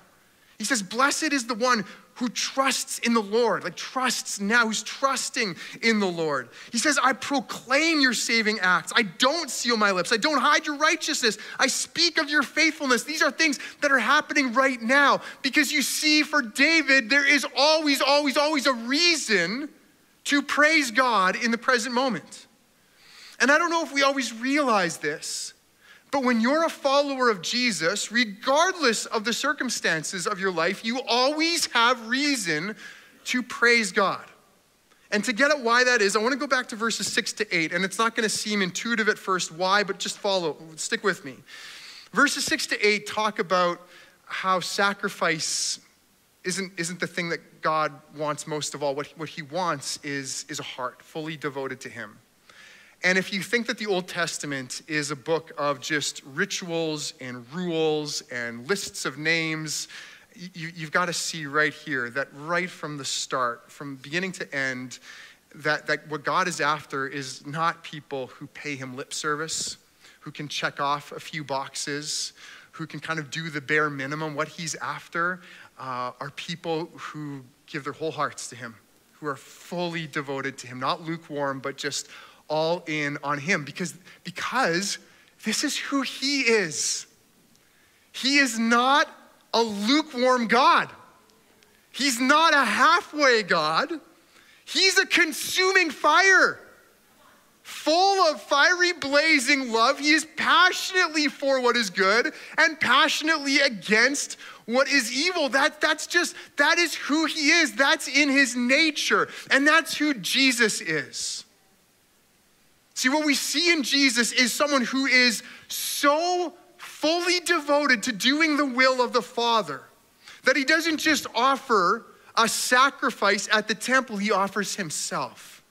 He 0.58 0.64
says, 0.64 0.82
Blessed 0.82 1.34
is 1.34 1.46
the 1.46 1.56
one 1.56 1.86
who 2.16 2.30
trusts 2.30 2.98
in 3.00 3.14
the 3.14 3.22
Lord, 3.22 3.64
like 3.64 3.76
trusts 3.76 4.40
now, 4.40 4.66
who's 4.66 4.82
trusting 4.82 5.56
in 5.84 6.00
the 6.00 6.08
Lord. 6.08 6.50
He 6.72 6.80
says, 6.80 6.98
I 7.02 7.14
proclaim 7.14 8.02
your 8.02 8.14
saving 8.14 8.60
acts. 8.60 8.92
I 8.96 9.04
don't 9.04 9.52
seal 9.52 9.78
my 9.78 9.92
lips. 9.92 10.12
I 10.12 10.18
don't 10.18 10.40
hide 10.40 10.66
your 10.66 10.78
righteousness. 10.78 11.38
I 11.60 11.68
speak 11.68 12.18
of 12.18 12.28
your 12.28 12.42
faithfulness. 12.42 13.04
These 13.04 13.22
are 13.22 13.30
things 13.30 13.60
that 13.82 13.92
are 13.92 14.00
happening 14.00 14.54
right 14.54 14.82
now 14.82 15.22
because 15.44 15.72
you 15.72 15.84
see, 15.84 16.24
for 16.24 16.42
David, 16.42 17.08
there 17.08 17.28
is 17.28 17.46
always, 17.56 18.02
always, 18.02 18.36
always 18.36 18.66
a 18.66 18.74
reason 18.74 19.70
to 20.24 20.42
praise 20.42 20.90
God 20.90 21.36
in 21.36 21.52
the 21.52 21.58
present 21.58 21.94
moment. 21.94 22.48
And 23.40 23.52
I 23.52 23.60
don't 23.60 23.70
know 23.70 23.84
if 23.84 23.94
we 23.94 24.02
always 24.02 24.34
realize 24.34 24.98
this. 24.98 25.54
But 26.12 26.24
when 26.24 26.40
you're 26.40 26.66
a 26.66 26.70
follower 26.70 27.30
of 27.30 27.42
Jesus, 27.42 28.12
regardless 28.12 29.06
of 29.08 29.26
the 29.26 29.34
circumstances 29.34 30.26
of 30.26 30.40
your 30.40 30.52
life, 30.52 30.86
you 30.86 31.02
always 31.08 31.66
have 31.68 32.08
reason 32.08 32.76
to 33.26 33.44
praise 33.44 33.92
God. 33.92 34.24
And 35.12 35.24
to 35.26 35.34
get 35.34 35.52
at 35.52 35.60
why 35.62 35.84
that 35.84 36.02
is, 36.02 36.16
I 36.16 36.20
want 36.20 36.34
to 36.34 36.40
go 36.40 36.48
back 36.48 36.68
to 36.70 36.76
verses 36.76 37.08
six 37.08 37.34
to 37.34 37.56
eight. 37.56 37.74
And 37.74 37.84
it's 37.86 37.98
not 37.98 38.16
going 38.16 38.24
to 38.24 38.36
seem 38.36 38.62
intuitive 38.62 39.10
at 39.10 39.18
first 39.18 39.52
why, 39.52 39.84
but 39.84 40.00
just 40.00 40.18
follow, 40.18 40.58
stick 40.76 41.04
with 41.04 41.24
me. 41.24 41.36
Verses 42.14 42.46
six 42.46 42.66
to 42.68 42.88
eight 42.88 43.08
talk 43.08 43.40
about 43.40 43.82
how 44.26 44.60
sacrifice 44.60 45.80
isn't, 46.44 46.72
isn't 46.78 47.00
the 47.00 47.08
thing 47.08 47.30
that 47.30 47.62
God 47.62 47.92
wants 48.16 48.48
most 48.48 48.74
of 48.74 48.82
all. 48.82 48.96
What, 48.96 49.08
what 49.18 49.30
he 49.30 49.42
wants 49.42 50.00
is, 50.04 50.46
is 50.48 50.60
a 50.60 50.64
heart 50.64 51.02
fully 51.02 51.36
devoted 51.36 51.82
to 51.82 51.90
him. 51.90 52.18
And 53.04 53.18
if 53.18 53.32
you 53.32 53.42
think 53.42 53.68
that 53.68 53.78
the 53.78 53.86
Old 53.86 54.08
Testament 54.08 54.82
is 54.88 55.12
a 55.12 55.16
book 55.16 55.52
of 55.58 55.80
just 55.80 56.24
rituals 56.26 57.14
and 57.22 57.46
rules 57.54 58.22
and 58.32 58.68
lists 58.68 59.06
of 59.06 59.18
names, 59.18 59.88
you, 60.54 60.70
have 60.82 60.92
got 60.92 61.06
to 61.06 61.14
see 61.14 61.46
right 61.46 61.74
here 61.74 62.10
that 62.12 62.28
right 62.36 62.70
from 62.70 62.98
the 62.98 63.06
start, 63.06 63.72
from 63.72 63.96
beginning 63.98 64.32
to 64.34 64.56
end, 64.56 65.00
that, 65.56 65.88
that 65.88 66.08
what 66.10 66.24
God 66.24 66.48
is 66.48 66.60
after 66.60 67.08
is 67.08 67.46
not 67.46 67.84
people 67.84 68.28
who 68.28 68.48
pay 68.48 68.76
him 68.76 68.96
lip 68.96 69.14
service, 69.14 69.78
who 70.20 70.32
can 70.32 70.48
check 70.48 70.80
off 70.80 71.12
a 71.12 71.20
few 71.20 71.44
boxes, 71.44 72.34
who 72.72 72.86
can 72.86 73.00
kind 73.00 73.20
of 73.20 73.32
do 73.32 73.50
the 73.50 73.62
bare 73.62 73.90
minimum. 73.90 74.36
What 74.36 74.48
he's 74.48 74.76
after 74.76 75.42
uh, 75.80 76.12
are 76.20 76.32
people 76.36 76.90
who 76.96 77.42
give 77.66 77.84
their 77.84 77.94
whole 77.94 78.12
hearts 78.12 78.50
to 78.50 78.56
him, 78.56 78.76
who 79.14 79.28
are 79.28 79.36
fully 79.36 80.08
devoted 80.08 80.58
to 80.60 80.68
him, 80.68 80.80
not 80.80 81.02
lukewarm, 81.02 81.60
but 81.60 81.78
just 81.78 82.10
all 82.48 82.84
in 82.88 83.18
on 83.24 83.40
him 83.40 83.64
because, 83.64 83.94
because 84.24 84.98
this 85.44 85.64
is 85.64 85.78
who 85.78 86.02
he 86.02 86.42
is. 86.42 87.08
He 88.12 88.38
is 88.38 88.58
not 88.58 89.08
a 89.54 89.62
lukewarm 89.62 90.48
God. 90.48 90.90
He's 91.92 92.20
not 92.20 92.54
a 92.54 92.64
halfway 92.64 93.44
God. 93.44 93.92
He's 94.66 94.98
a 94.98 95.06
consuming 95.06 95.90
fire, 95.90 96.60
full 97.64 98.22
of 98.28 98.42
fiery, 98.42 98.94
blazing 98.94 99.72
love. 99.72 100.00
He 100.00 100.12
is 100.12 100.28
passionately 100.36 101.28
for 101.28 101.62
what 101.62 101.78
is 101.78 101.90
good 101.90 102.34
and 102.58 102.80
passionately 102.80 103.60
against 103.60 104.38
what 104.66 104.90
is 104.90 105.12
evil. 105.12 105.50
That, 105.50 105.80
that's 105.80 106.06
just, 106.06 106.36
that 106.58 106.78
is 106.78 106.94
who 106.94 107.26
he 107.26 107.50
is. 107.50 107.74
That's 107.74 108.08
in 108.08 108.30
his 108.30 108.56
nature. 108.56 109.30
And 109.50 109.66
that's 109.66 109.96
who 109.96 110.14
Jesus 110.14 110.82
is. 110.82 111.46
See, 112.98 113.10
what 113.10 113.28
we 113.28 113.36
see 113.36 113.72
in 113.72 113.84
Jesus 113.84 114.32
is 114.32 114.52
someone 114.52 114.82
who 114.82 115.06
is 115.06 115.44
so 115.68 116.56
fully 116.78 117.40
devoted 117.42 118.02
to 118.02 118.12
doing 118.12 118.58
the 118.58 118.66
will 118.66 119.04
of 119.04 119.14
the 119.14 119.22
Father 119.22 119.84
that 120.46 120.56
he 120.56 120.64
doesn't 120.64 120.98
just 120.98 121.28
offer 121.36 122.08
a 122.36 122.48
sacrifice 122.48 123.48
at 123.54 123.68
the 123.68 123.76
temple, 123.76 124.18
he 124.18 124.32
offers 124.32 124.78
himself. 124.78 125.64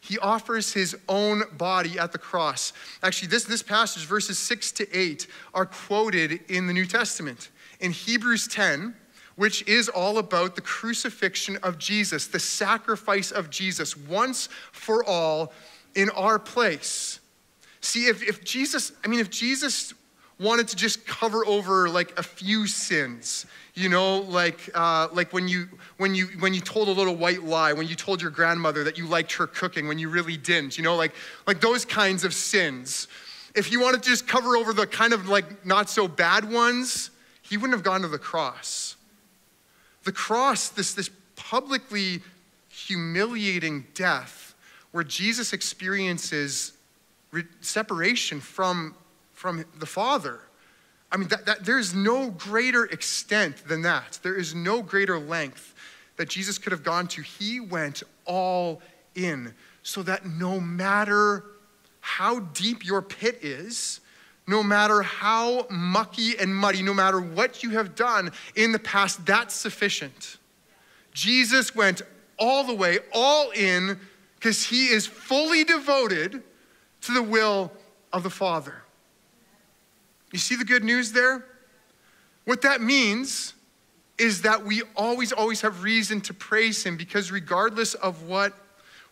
He 0.00 0.18
offers 0.18 0.72
his 0.72 0.96
own 1.10 1.42
body 1.58 1.98
at 1.98 2.10
the 2.10 2.16
cross. 2.16 2.72
Actually, 3.02 3.28
this, 3.28 3.44
this 3.44 3.62
passage, 3.62 4.06
verses 4.06 4.38
6 4.38 4.72
to 4.72 4.98
8, 4.98 5.26
are 5.52 5.66
quoted 5.66 6.40
in 6.48 6.66
the 6.68 6.72
New 6.72 6.86
Testament. 6.86 7.50
In 7.80 7.90
Hebrews 7.92 8.48
10, 8.48 8.94
which 9.36 9.66
is 9.68 9.90
all 9.90 10.16
about 10.16 10.54
the 10.54 10.62
crucifixion 10.62 11.58
of 11.62 11.76
Jesus, 11.76 12.28
the 12.28 12.40
sacrifice 12.40 13.30
of 13.30 13.50
Jesus 13.50 13.94
once 13.94 14.48
for 14.72 15.04
all 15.04 15.52
in 15.94 16.10
our 16.10 16.38
place. 16.38 17.20
See, 17.80 18.06
if, 18.06 18.22
if 18.22 18.44
Jesus, 18.44 18.92
I 19.04 19.08
mean, 19.08 19.20
if 19.20 19.30
Jesus 19.30 19.94
wanted 20.38 20.68
to 20.68 20.76
just 20.76 21.06
cover 21.06 21.44
over 21.46 21.88
like 21.88 22.18
a 22.18 22.22
few 22.22 22.66
sins, 22.66 23.46
you 23.74 23.88
know, 23.88 24.18
like, 24.18 24.70
uh, 24.74 25.08
like 25.12 25.32
when, 25.32 25.48
you, 25.48 25.68
when, 25.96 26.14
you, 26.14 26.26
when 26.38 26.52
you 26.52 26.60
told 26.60 26.88
a 26.88 26.92
little 26.92 27.16
white 27.16 27.42
lie, 27.42 27.72
when 27.72 27.86
you 27.86 27.94
told 27.94 28.20
your 28.20 28.30
grandmother 28.30 28.84
that 28.84 28.98
you 28.98 29.06
liked 29.06 29.32
her 29.32 29.46
cooking 29.46 29.88
when 29.88 29.98
you 29.98 30.08
really 30.10 30.36
didn't, 30.36 30.76
you 30.76 30.84
know, 30.84 30.96
like, 30.96 31.12
like 31.46 31.60
those 31.60 31.84
kinds 31.84 32.24
of 32.24 32.34
sins. 32.34 33.08
If 33.54 33.66
he 33.66 33.76
wanted 33.76 34.02
to 34.02 34.08
just 34.08 34.26
cover 34.26 34.56
over 34.56 34.72
the 34.72 34.86
kind 34.86 35.12
of 35.12 35.28
like 35.28 35.64
not 35.64 35.88
so 35.90 36.08
bad 36.08 36.50
ones, 36.50 37.10
he 37.42 37.56
wouldn't 37.56 37.74
have 37.74 37.84
gone 37.84 38.02
to 38.02 38.08
the 38.08 38.18
cross. 38.18 38.96
The 40.04 40.12
cross, 40.12 40.68
this, 40.68 40.94
this 40.94 41.10
publicly 41.36 42.22
humiliating 42.68 43.86
death, 43.94 44.41
where 44.92 45.04
Jesus 45.04 45.52
experiences 45.52 46.72
re- 47.30 47.44
separation 47.60 48.40
from, 48.40 48.94
from 49.32 49.64
the 49.78 49.86
Father. 49.86 50.40
I 51.10 51.16
mean, 51.16 51.28
that, 51.28 51.44
that, 51.46 51.64
there's 51.64 51.94
no 51.94 52.30
greater 52.30 52.84
extent 52.84 53.68
than 53.68 53.82
that. 53.82 54.18
There 54.22 54.36
is 54.36 54.54
no 54.54 54.82
greater 54.82 55.18
length 55.18 55.74
that 56.16 56.28
Jesus 56.28 56.58
could 56.58 56.72
have 56.72 56.82
gone 56.82 57.06
to. 57.08 57.22
He 57.22 57.60
went 57.60 58.02
all 58.24 58.80
in 59.14 59.54
so 59.82 60.02
that 60.04 60.24
no 60.24 60.60
matter 60.60 61.44
how 62.00 62.40
deep 62.40 62.84
your 62.84 63.02
pit 63.02 63.38
is, 63.42 64.00
no 64.46 64.62
matter 64.62 65.02
how 65.02 65.66
mucky 65.70 66.38
and 66.38 66.54
muddy, 66.54 66.82
no 66.82 66.94
matter 66.94 67.20
what 67.20 67.62
you 67.62 67.70
have 67.70 67.94
done 67.94 68.32
in 68.56 68.72
the 68.72 68.78
past, 68.78 69.24
that's 69.24 69.54
sufficient. 69.54 70.38
Jesus 71.12 71.74
went 71.74 72.02
all 72.38 72.64
the 72.64 72.74
way, 72.74 72.98
all 73.12 73.50
in 73.50 74.00
because 74.42 74.64
he 74.64 74.88
is 74.88 75.06
fully 75.06 75.62
devoted 75.62 76.42
to 77.00 77.12
the 77.12 77.22
will 77.22 77.70
of 78.12 78.24
the 78.24 78.30
Father. 78.30 78.82
You 80.32 80.40
see 80.40 80.56
the 80.56 80.64
good 80.64 80.82
news 80.82 81.12
there? 81.12 81.46
What 82.44 82.62
that 82.62 82.80
means 82.80 83.54
is 84.18 84.42
that 84.42 84.64
we 84.66 84.82
always, 84.96 85.30
always 85.30 85.60
have 85.60 85.84
reason 85.84 86.20
to 86.22 86.34
praise 86.34 86.82
him 86.82 86.96
because 86.96 87.30
regardless 87.30 87.94
of 87.94 88.24
what, 88.24 88.52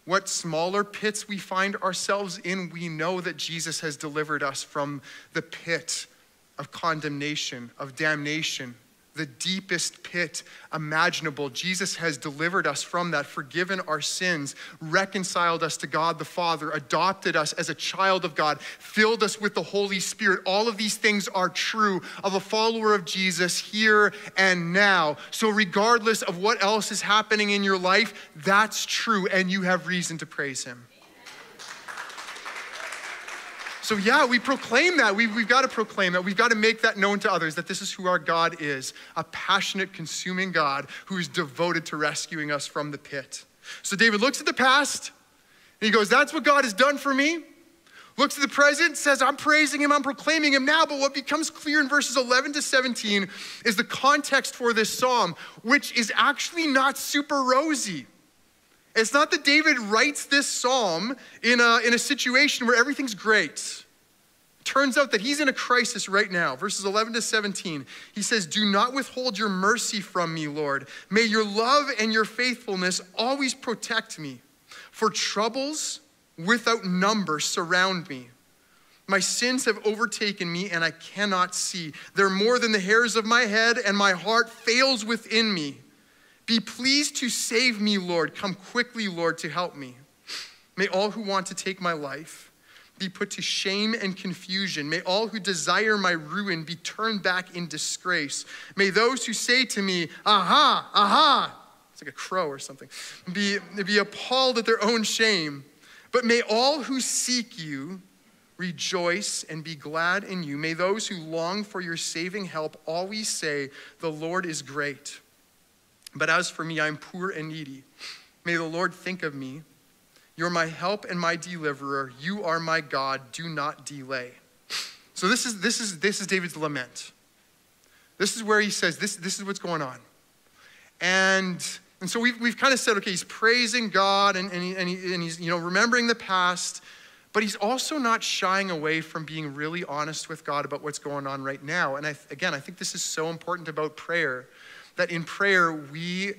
what 0.05 0.29
smaller 0.29 0.83
pits 0.83 1.29
we 1.29 1.39
find 1.39 1.77
ourselves 1.77 2.39
in, 2.39 2.69
we 2.71 2.89
know 2.89 3.21
that 3.21 3.37
Jesus 3.37 3.79
has 3.79 3.97
delivered 3.97 4.43
us 4.43 4.65
from 4.65 5.01
the 5.33 5.43
pit 5.43 6.09
of 6.59 6.73
condemnation, 6.73 7.71
of 7.79 7.95
damnation, 7.95 8.75
the 9.15 9.27
deepest 9.27 10.03
pit 10.03 10.43
imaginable. 10.73 11.51
Jesus 11.51 11.97
has 11.97 12.17
delivered 12.17 12.67
us 12.67 12.83
from 12.83 13.11
that, 13.11 13.27
forgiven 13.27 13.81
our 13.81 14.01
sins, 14.01 14.55
reconciled 14.81 15.63
us 15.63 15.77
to 15.79 15.87
God 15.87 16.19
the 16.19 16.25
Father, 16.25 16.71
adopted 16.71 17.37
us 17.37 17.53
as 17.55 17.69
a 17.69 17.75
child 17.75 18.25
of 18.25 18.35
God, 18.35 18.61
filled 18.61 19.23
us 19.23 19.41
with 19.41 19.55
the 19.55 19.63
Holy 19.63 20.01
Spirit. 20.01 20.41
All 20.47 20.69
of 20.69 20.77
these 20.77 20.97
things 20.97 21.29
are 21.29 21.49
true 21.49 22.01
of 22.23 22.35
a 22.35 22.41
follower 22.41 22.95
of 22.95 23.05
Jesus 23.05 23.59
here 23.59 24.13
and 24.37 24.73
now. 24.73 25.17
So, 25.31 25.49
regardless 25.49 26.23
of 26.23 26.39
what 26.39 26.63
else 26.63 26.93
is 26.93 27.03
happening 27.03 27.51
in 27.51 27.65
your 27.65 27.79
life, 27.79 28.31
that's 28.37 28.87
true, 28.87 29.27
and 29.27 29.51
you 29.51 29.63
have 29.63 29.87
reason 29.87 30.19
to 30.19 30.27
praise 30.27 30.65
Him. 30.65 30.87
So, 33.91 33.97
yeah, 33.97 34.25
we 34.25 34.39
proclaim 34.39 34.99
that. 34.99 35.17
We, 35.17 35.27
we've 35.27 35.49
got 35.49 35.63
to 35.63 35.69
proclaim 35.69 36.13
that. 36.13 36.25
We've 36.25 36.37
got 36.37 36.53
to 36.53 36.57
make 36.57 36.81
that 36.83 36.97
known 36.97 37.19
to 37.19 37.33
others 37.33 37.57
that 37.57 37.67
this 37.67 37.83
is 37.83 37.91
who 37.91 38.07
our 38.07 38.21
God 38.21 38.63
is 38.63 38.95
a 39.17 39.25
passionate, 39.25 39.93
consuming 39.93 40.53
God 40.53 40.87
who 41.07 41.17
is 41.17 41.27
devoted 41.27 41.87
to 41.87 41.97
rescuing 41.97 42.53
us 42.53 42.69
from 42.69 42.93
the 42.93 42.99
pit. 42.99 43.45
So, 43.83 43.97
David 43.97 44.21
looks 44.21 44.39
at 44.39 44.47
the 44.47 44.53
past 44.53 45.11
and 45.81 45.87
he 45.87 45.91
goes, 45.91 46.09
That's 46.09 46.33
what 46.33 46.45
God 46.45 46.63
has 46.63 46.73
done 46.73 46.99
for 46.99 47.13
me. 47.13 47.41
looks 48.17 48.37
at 48.37 48.43
the 48.43 48.55
present, 48.55 48.97
says, 48.97 49.23
I'm 49.23 49.37
praising 49.37 49.81
him, 49.81 49.91
I'm 49.91 50.05
proclaiming 50.05 50.53
him 50.53 50.65
now. 50.65 50.87
But 50.87 51.01
what 51.01 51.13
becomes 51.13 51.51
clear 51.51 51.81
in 51.81 51.89
verses 51.89 52.17
11 52.17 52.53
to 52.53 52.63
17 52.63 53.29
is 53.65 53.75
the 53.75 53.83
context 53.83 54.55
for 54.55 54.73
this 54.73 54.97
psalm, 54.97 55.35
which 55.63 55.99
is 55.99 56.13
actually 56.15 56.69
not 56.69 56.97
super 56.97 57.43
rosy. 57.43 58.07
It's 58.97 59.13
not 59.13 59.31
that 59.31 59.45
David 59.45 59.79
writes 59.79 60.27
this 60.27 60.47
psalm 60.47 61.17
in 61.43 61.61
a, 61.61 61.79
in 61.87 61.95
a 61.95 61.99
situation 61.99 62.67
where 62.67 62.77
everything's 62.77 63.15
great. 63.15 63.85
Turns 64.65 64.99
out 64.99 65.13
that 65.13 65.21
he's 65.21 65.41
in 65.41 65.49
a 65.49 65.53
crisis 65.53 66.09
right 66.09 66.31
now. 66.31 66.55
Verses 66.55 66.85
11 66.85 67.15
to 67.15 67.23
17, 67.23 67.87
he 68.13 68.23
says, 68.23 68.47
Do 68.47 68.65
not 68.65 68.93
withhold 68.93 69.39
your 69.39 69.49
mercy 69.49 70.01
from 70.01 70.35
me, 70.35 70.49
Lord. 70.49 70.89
May 71.09 71.23
your 71.23 71.45
love 71.45 71.89
and 71.99 72.13
your 72.13 72.25
faithfulness 72.25 73.01
always 73.17 73.55
protect 73.55 74.19
me. 74.19 74.41
For 74.91 75.09
troubles 75.09 76.01
without 76.37 76.85
number 76.85 77.41
surround 77.41 78.09
me. 78.09 78.29
My 79.07 79.19
sins 79.19 79.65
have 79.65 79.85
overtaken 79.85 80.53
me, 80.53 80.71
and 80.71 80.85
I 80.85 80.93
cannot 80.93 81.55
see. 81.55 81.93
They're 82.15 82.31
more 82.31 82.61
than 82.61 82.71
the 82.71 82.79
hairs 82.79 83.17
of 83.17 83.27
my 83.27 83.43
head, 83.43 83.77
and 83.79 83.97
my 83.97 84.13
heart 84.13 84.49
fails 84.49 85.05
within 85.05 85.53
me. 85.53 85.79
Be 86.51 86.59
pleased 86.59 87.15
to 87.19 87.29
save 87.29 87.81
me, 87.81 87.97
Lord. 87.97 88.35
Come 88.35 88.55
quickly, 88.55 89.07
Lord, 89.07 89.39
to 89.39 89.49
help 89.49 89.77
me. 89.77 89.95
May 90.75 90.89
all 90.89 91.13
who 91.13 91.23
want 91.23 91.47
to 91.47 91.55
take 91.55 91.81
my 91.81 91.93
life 91.93 92.51
be 92.99 93.09
put 93.09 93.31
to 93.31 93.41
shame 93.41 93.95
and 93.95 94.17
confusion. 94.17 94.91
May 94.91 95.01
all 95.03 95.29
who 95.29 95.39
desire 95.39 95.97
my 95.97 96.11
ruin 96.11 96.65
be 96.65 96.75
turned 96.75 97.23
back 97.23 97.55
in 97.55 97.69
disgrace. 97.69 98.47
May 98.75 98.91
those 98.91 99.25
who 99.25 99.33
say 99.33 99.65
to 99.67 99.81
me, 99.81 100.09
Aha, 100.27 100.91
aha, 100.93 101.57
it's 101.93 102.03
like 102.03 102.09
a 102.09 102.13
crow 102.13 102.49
or 102.49 102.59
something, 102.59 102.89
be, 103.33 103.59
be 103.87 103.99
appalled 103.99 104.59
at 104.59 104.67
their 104.67 104.83
own 104.83 105.05
shame. 105.05 105.65
But 106.11 106.25
may 106.25 106.43
all 106.51 106.83
who 106.83 107.01
seek 107.01 107.61
you 107.61 108.03
rejoice 108.57 109.45
and 109.45 109.63
be 109.63 109.77
glad 109.77 110.25
in 110.25 110.43
you. 110.43 110.59
May 110.59 110.73
those 110.73 111.07
who 111.07 111.19
long 111.19 111.63
for 111.63 111.81
your 111.81 111.97
saving 111.97 112.47
help 112.47 112.77
always 112.87 113.29
say, 113.29 113.71
The 114.01 114.11
Lord 114.11 114.47
is 114.47 114.63
great. 114.63 115.21
But 116.15 116.31
as 116.31 116.51
for 116.51 116.65
me, 116.65 116.81
I'm 116.81 116.97
poor 116.97 117.31
and 117.31 117.49
needy. 117.49 117.85
May 118.45 118.57
the 118.57 118.65
Lord 118.65 118.95
think 118.95 119.23
of 119.23 119.35
me. 119.35 119.63
You're 120.37 120.51
my 120.51 120.67
help 120.67 121.05
and 121.05 121.21
my 121.21 121.37
deliverer. 121.37 122.13
You 122.21 122.45
are 122.45 122.59
my 122.59 122.81
God. 122.81 123.21
Do 123.33 123.49
not 123.49 123.85
delay. 123.85 124.33
So 125.15 125.29
this 125.29 125.45
is 125.45 125.61
this 125.61 125.81
is 125.81 126.01
this 126.01 126.21
is 126.21 126.27
David's 126.27 126.57
lament. 126.57 127.13
This 128.17 128.37
is 128.37 128.43
where 128.43 128.61
he 128.61 128.71
says, 128.71 128.99
This, 128.99 129.17
this 129.17 129.39
is 129.39 129.45
what's 129.45 129.59
going 129.59 129.83
on. 129.83 129.99
And 131.01 131.63
and 132.01 132.09
so 132.09 132.19
we've, 132.19 132.41
we've 132.41 132.57
kind 132.57 132.73
of 132.73 132.81
said, 132.81 132.97
okay, 132.97 133.11
he's 133.11 133.25
praising 133.25 133.91
God 133.91 134.37
and, 134.37 134.51
and, 134.53 134.63
he, 134.63 134.75
and, 134.75 134.89
he, 134.89 135.13
and 135.13 135.23
he's 135.23 135.39
you 135.39 135.51
know, 135.51 135.59
remembering 135.59 136.07
the 136.07 136.15
past, 136.15 136.83
but 137.35 137.43
he's 137.43 137.57
also 137.57 137.99
not 137.99 138.23
shying 138.23 138.71
away 138.71 139.03
from 139.03 139.27
being 139.27 139.55
really 139.55 139.85
honest 139.85 140.29
with 140.31 140.43
God 140.43 140.65
about 140.65 140.83
what's 140.83 140.99
going 140.99 141.27
on 141.27 141.43
right 141.43 141.63
now. 141.63 141.97
And 141.97 142.07
I, 142.07 142.15
again, 142.31 142.55
I 142.55 142.59
think 142.59 142.79
this 142.79 142.95
is 142.95 143.03
so 143.03 143.29
important 143.29 143.69
about 143.69 143.97
prayer 143.99 144.47
that 145.01 145.11
in 145.11 145.25
prayer, 145.25 145.73
we, 145.73 146.35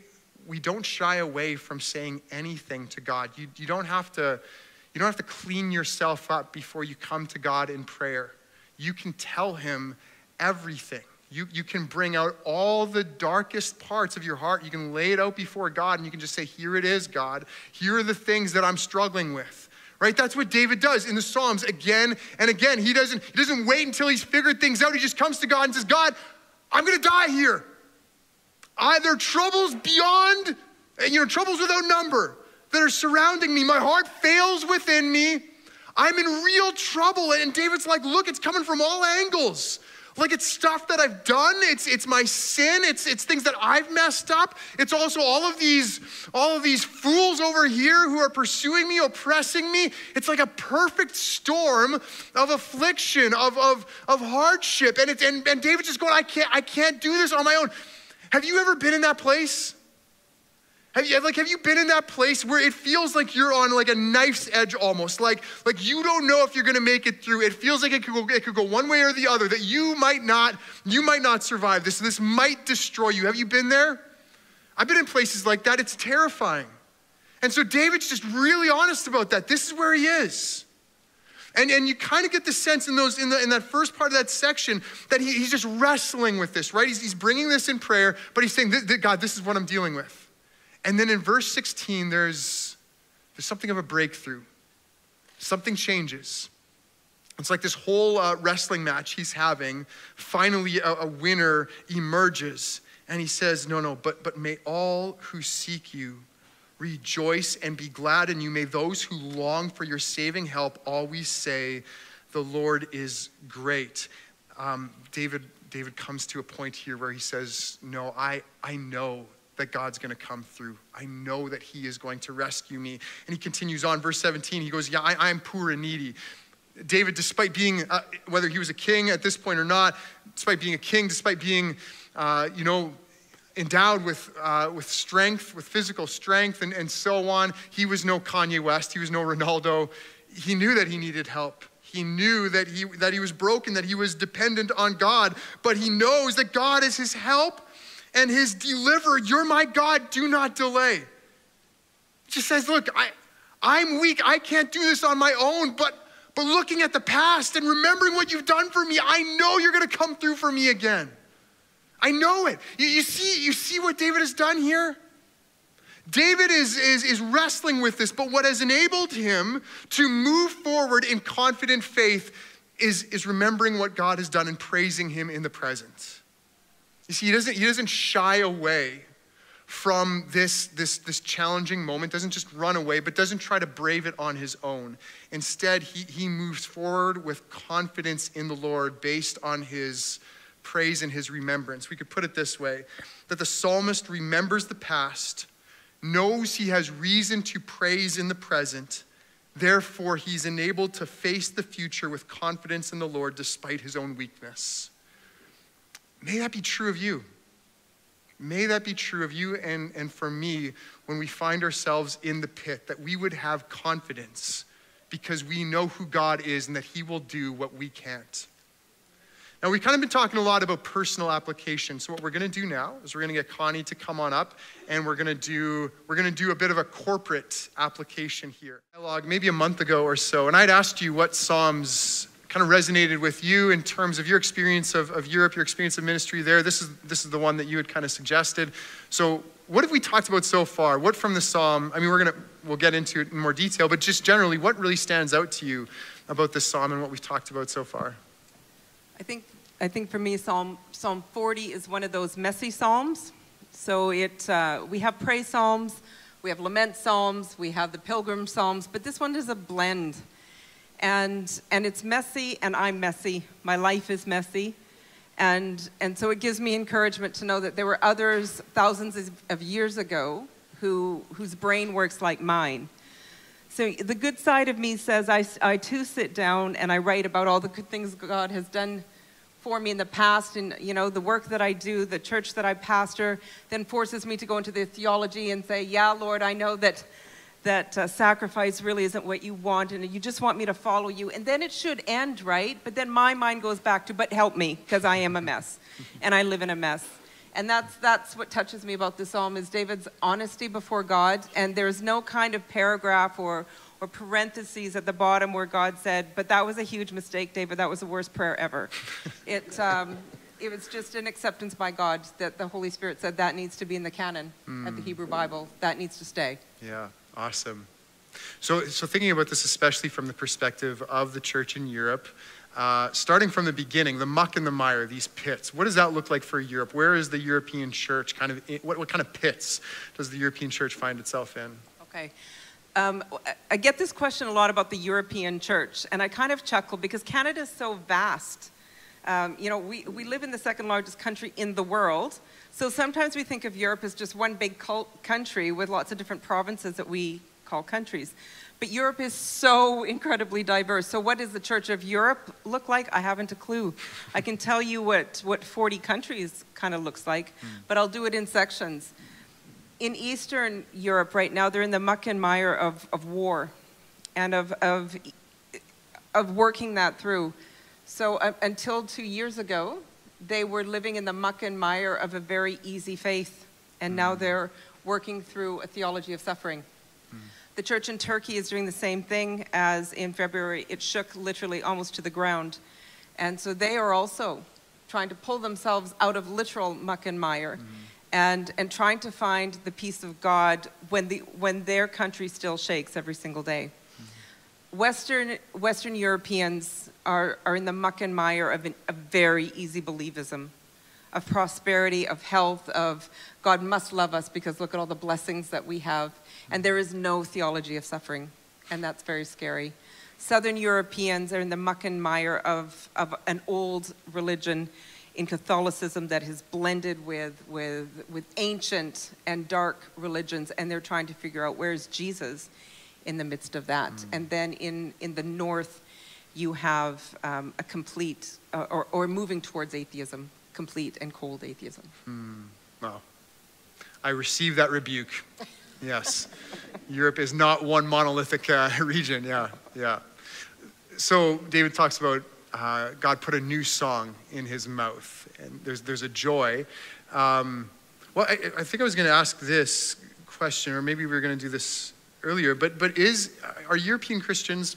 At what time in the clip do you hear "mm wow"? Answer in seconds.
432.27-433.21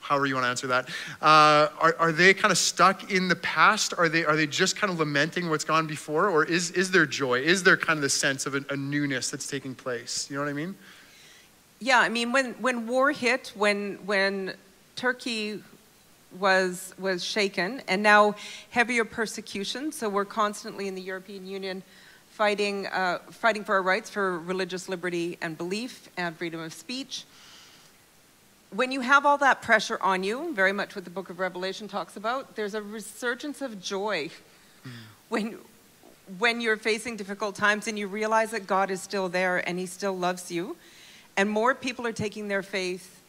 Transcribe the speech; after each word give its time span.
however 0.00 0.26
you 0.26 0.34
want 0.34 0.44
to 0.44 0.50
answer 0.50 0.66
that, 0.66 0.88
uh, 1.22 1.68
are, 1.80 1.96
are 1.98 2.12
they 2.12 2.34
kind 2.34 2.52
of 2.52 2.58
stuck 2.58 3.10
in 3.10 3.28
the 3.28 3.36
past? 3.36 3.94
Are 3.96 4.08
they, 4.08 4.24
are 4.24 4.36
they 4.36 4.46
just 4.46 4.76
kind 4.76 4.92
of 4.92 4.98
lamenting 4.98 5.48
what's 5.48 5.64
gone 5.64 5.86
before? 5.86 6.28
Or 6.28 6.44
is, 6.44 6.72
is 6.72 6.90
there 6.90 7.06
joy? 7.06 7.40
Is 7.40 7.62
there 7.62 7.76
kind 7.76 7.96
of 7.96 8.02
the 8.02 8.10
sense 8.10 8.44
of 8.44 8.54
a, 8.54 8.64
a 8.70 8.76
newness 8.76 9.30
that's 9.30 9.46
taking 9.46 9.74
place? 9.74 10.28
You 10.28 10.36
know 10.36 10.42
what 10.42 10.50
I 10.50 10.54
mean? 10.54 10.74
Yeah, 11.80 12.00
I 12.00 12.08
mean, 12.08 12.32
when, 12.32 12.52
when 12.54 12.86
war 12.86 13.12
hit, 13.12 13.52
when, 13.54 13.94
when 14.04 14.54
Turkey 14.96 15.62
was, 16.38 16.94
was 16.98 17.24
shaken, 17.24 17.82
and 17.88 18.02
now 18.02 18.34
heavier 18.70 19.04
persecution. 19.04 19.92
So 19.92 20.08
we're 20.08 20.24
constantly 20.24 20.88
in 20.88 20.94
the 20.94 21.02
European 21.02 21.46
Union 21.46 21.82
fighting, 22.34 22.86
uh, 22.88 23.18
fighting 23.30 23.62
for 23.64 23.76
our 23.76 23.82
rights 23.82 24.10
for 24.10 24.40
religious 24.40 24.88
liberty 24.88 25.38
and 25.40 25.56
belief 25.56 26.08
and 26.16 26.36
freedom 26.36 26.60
of 26.60 26.72
speech. 26.72 27.24
When 28.70 28.90
you 28.90 29.02
have 29.02 29.24
all 29.24 29.38
that 29.38 29.62
pressure 29.62 29.98
on 30.00 30.24
you, 30.24 30.52
very 30.52 30.72
much 30.72 30.96
what 30.96 31.04
the 31.04 31.10
book 31.10 31.30
of 31.30 31.38
Revelation 31.38 31.86
talks 31.86 32.16
about, 32.16 32.56
there's 32.56 32.74
a 32.74 32.82
resurgence 32.82 33.62
of 33.62 33.80
joy 33.80 34.30
mm. 34.84 34.90
when, 35.28 35.58
when 36.38 36.60
you're 36.60 36.76
facing 36.76 37.16
difficult 37.16 37.54
times 37.54 37.86
and 37.86 37.96
you 37.96 38.08
realize 38.08 38.50
that 38.50 38.66
God 38.66 38.90
is 38.90 39.00
still 39.00 39.28
there 39.28 39.66
and 39.68 39.78
He 39.78 39.86
still 39.86 40.16
loves 40.16 40.50
you. 40.50 40.76
And 41.36 41.48
more 41.48 41.72
people 41.72 42.04
are 42.04 42.12
taking 42.12 42.48
their 42.48 42.64
faith 42.64 43.22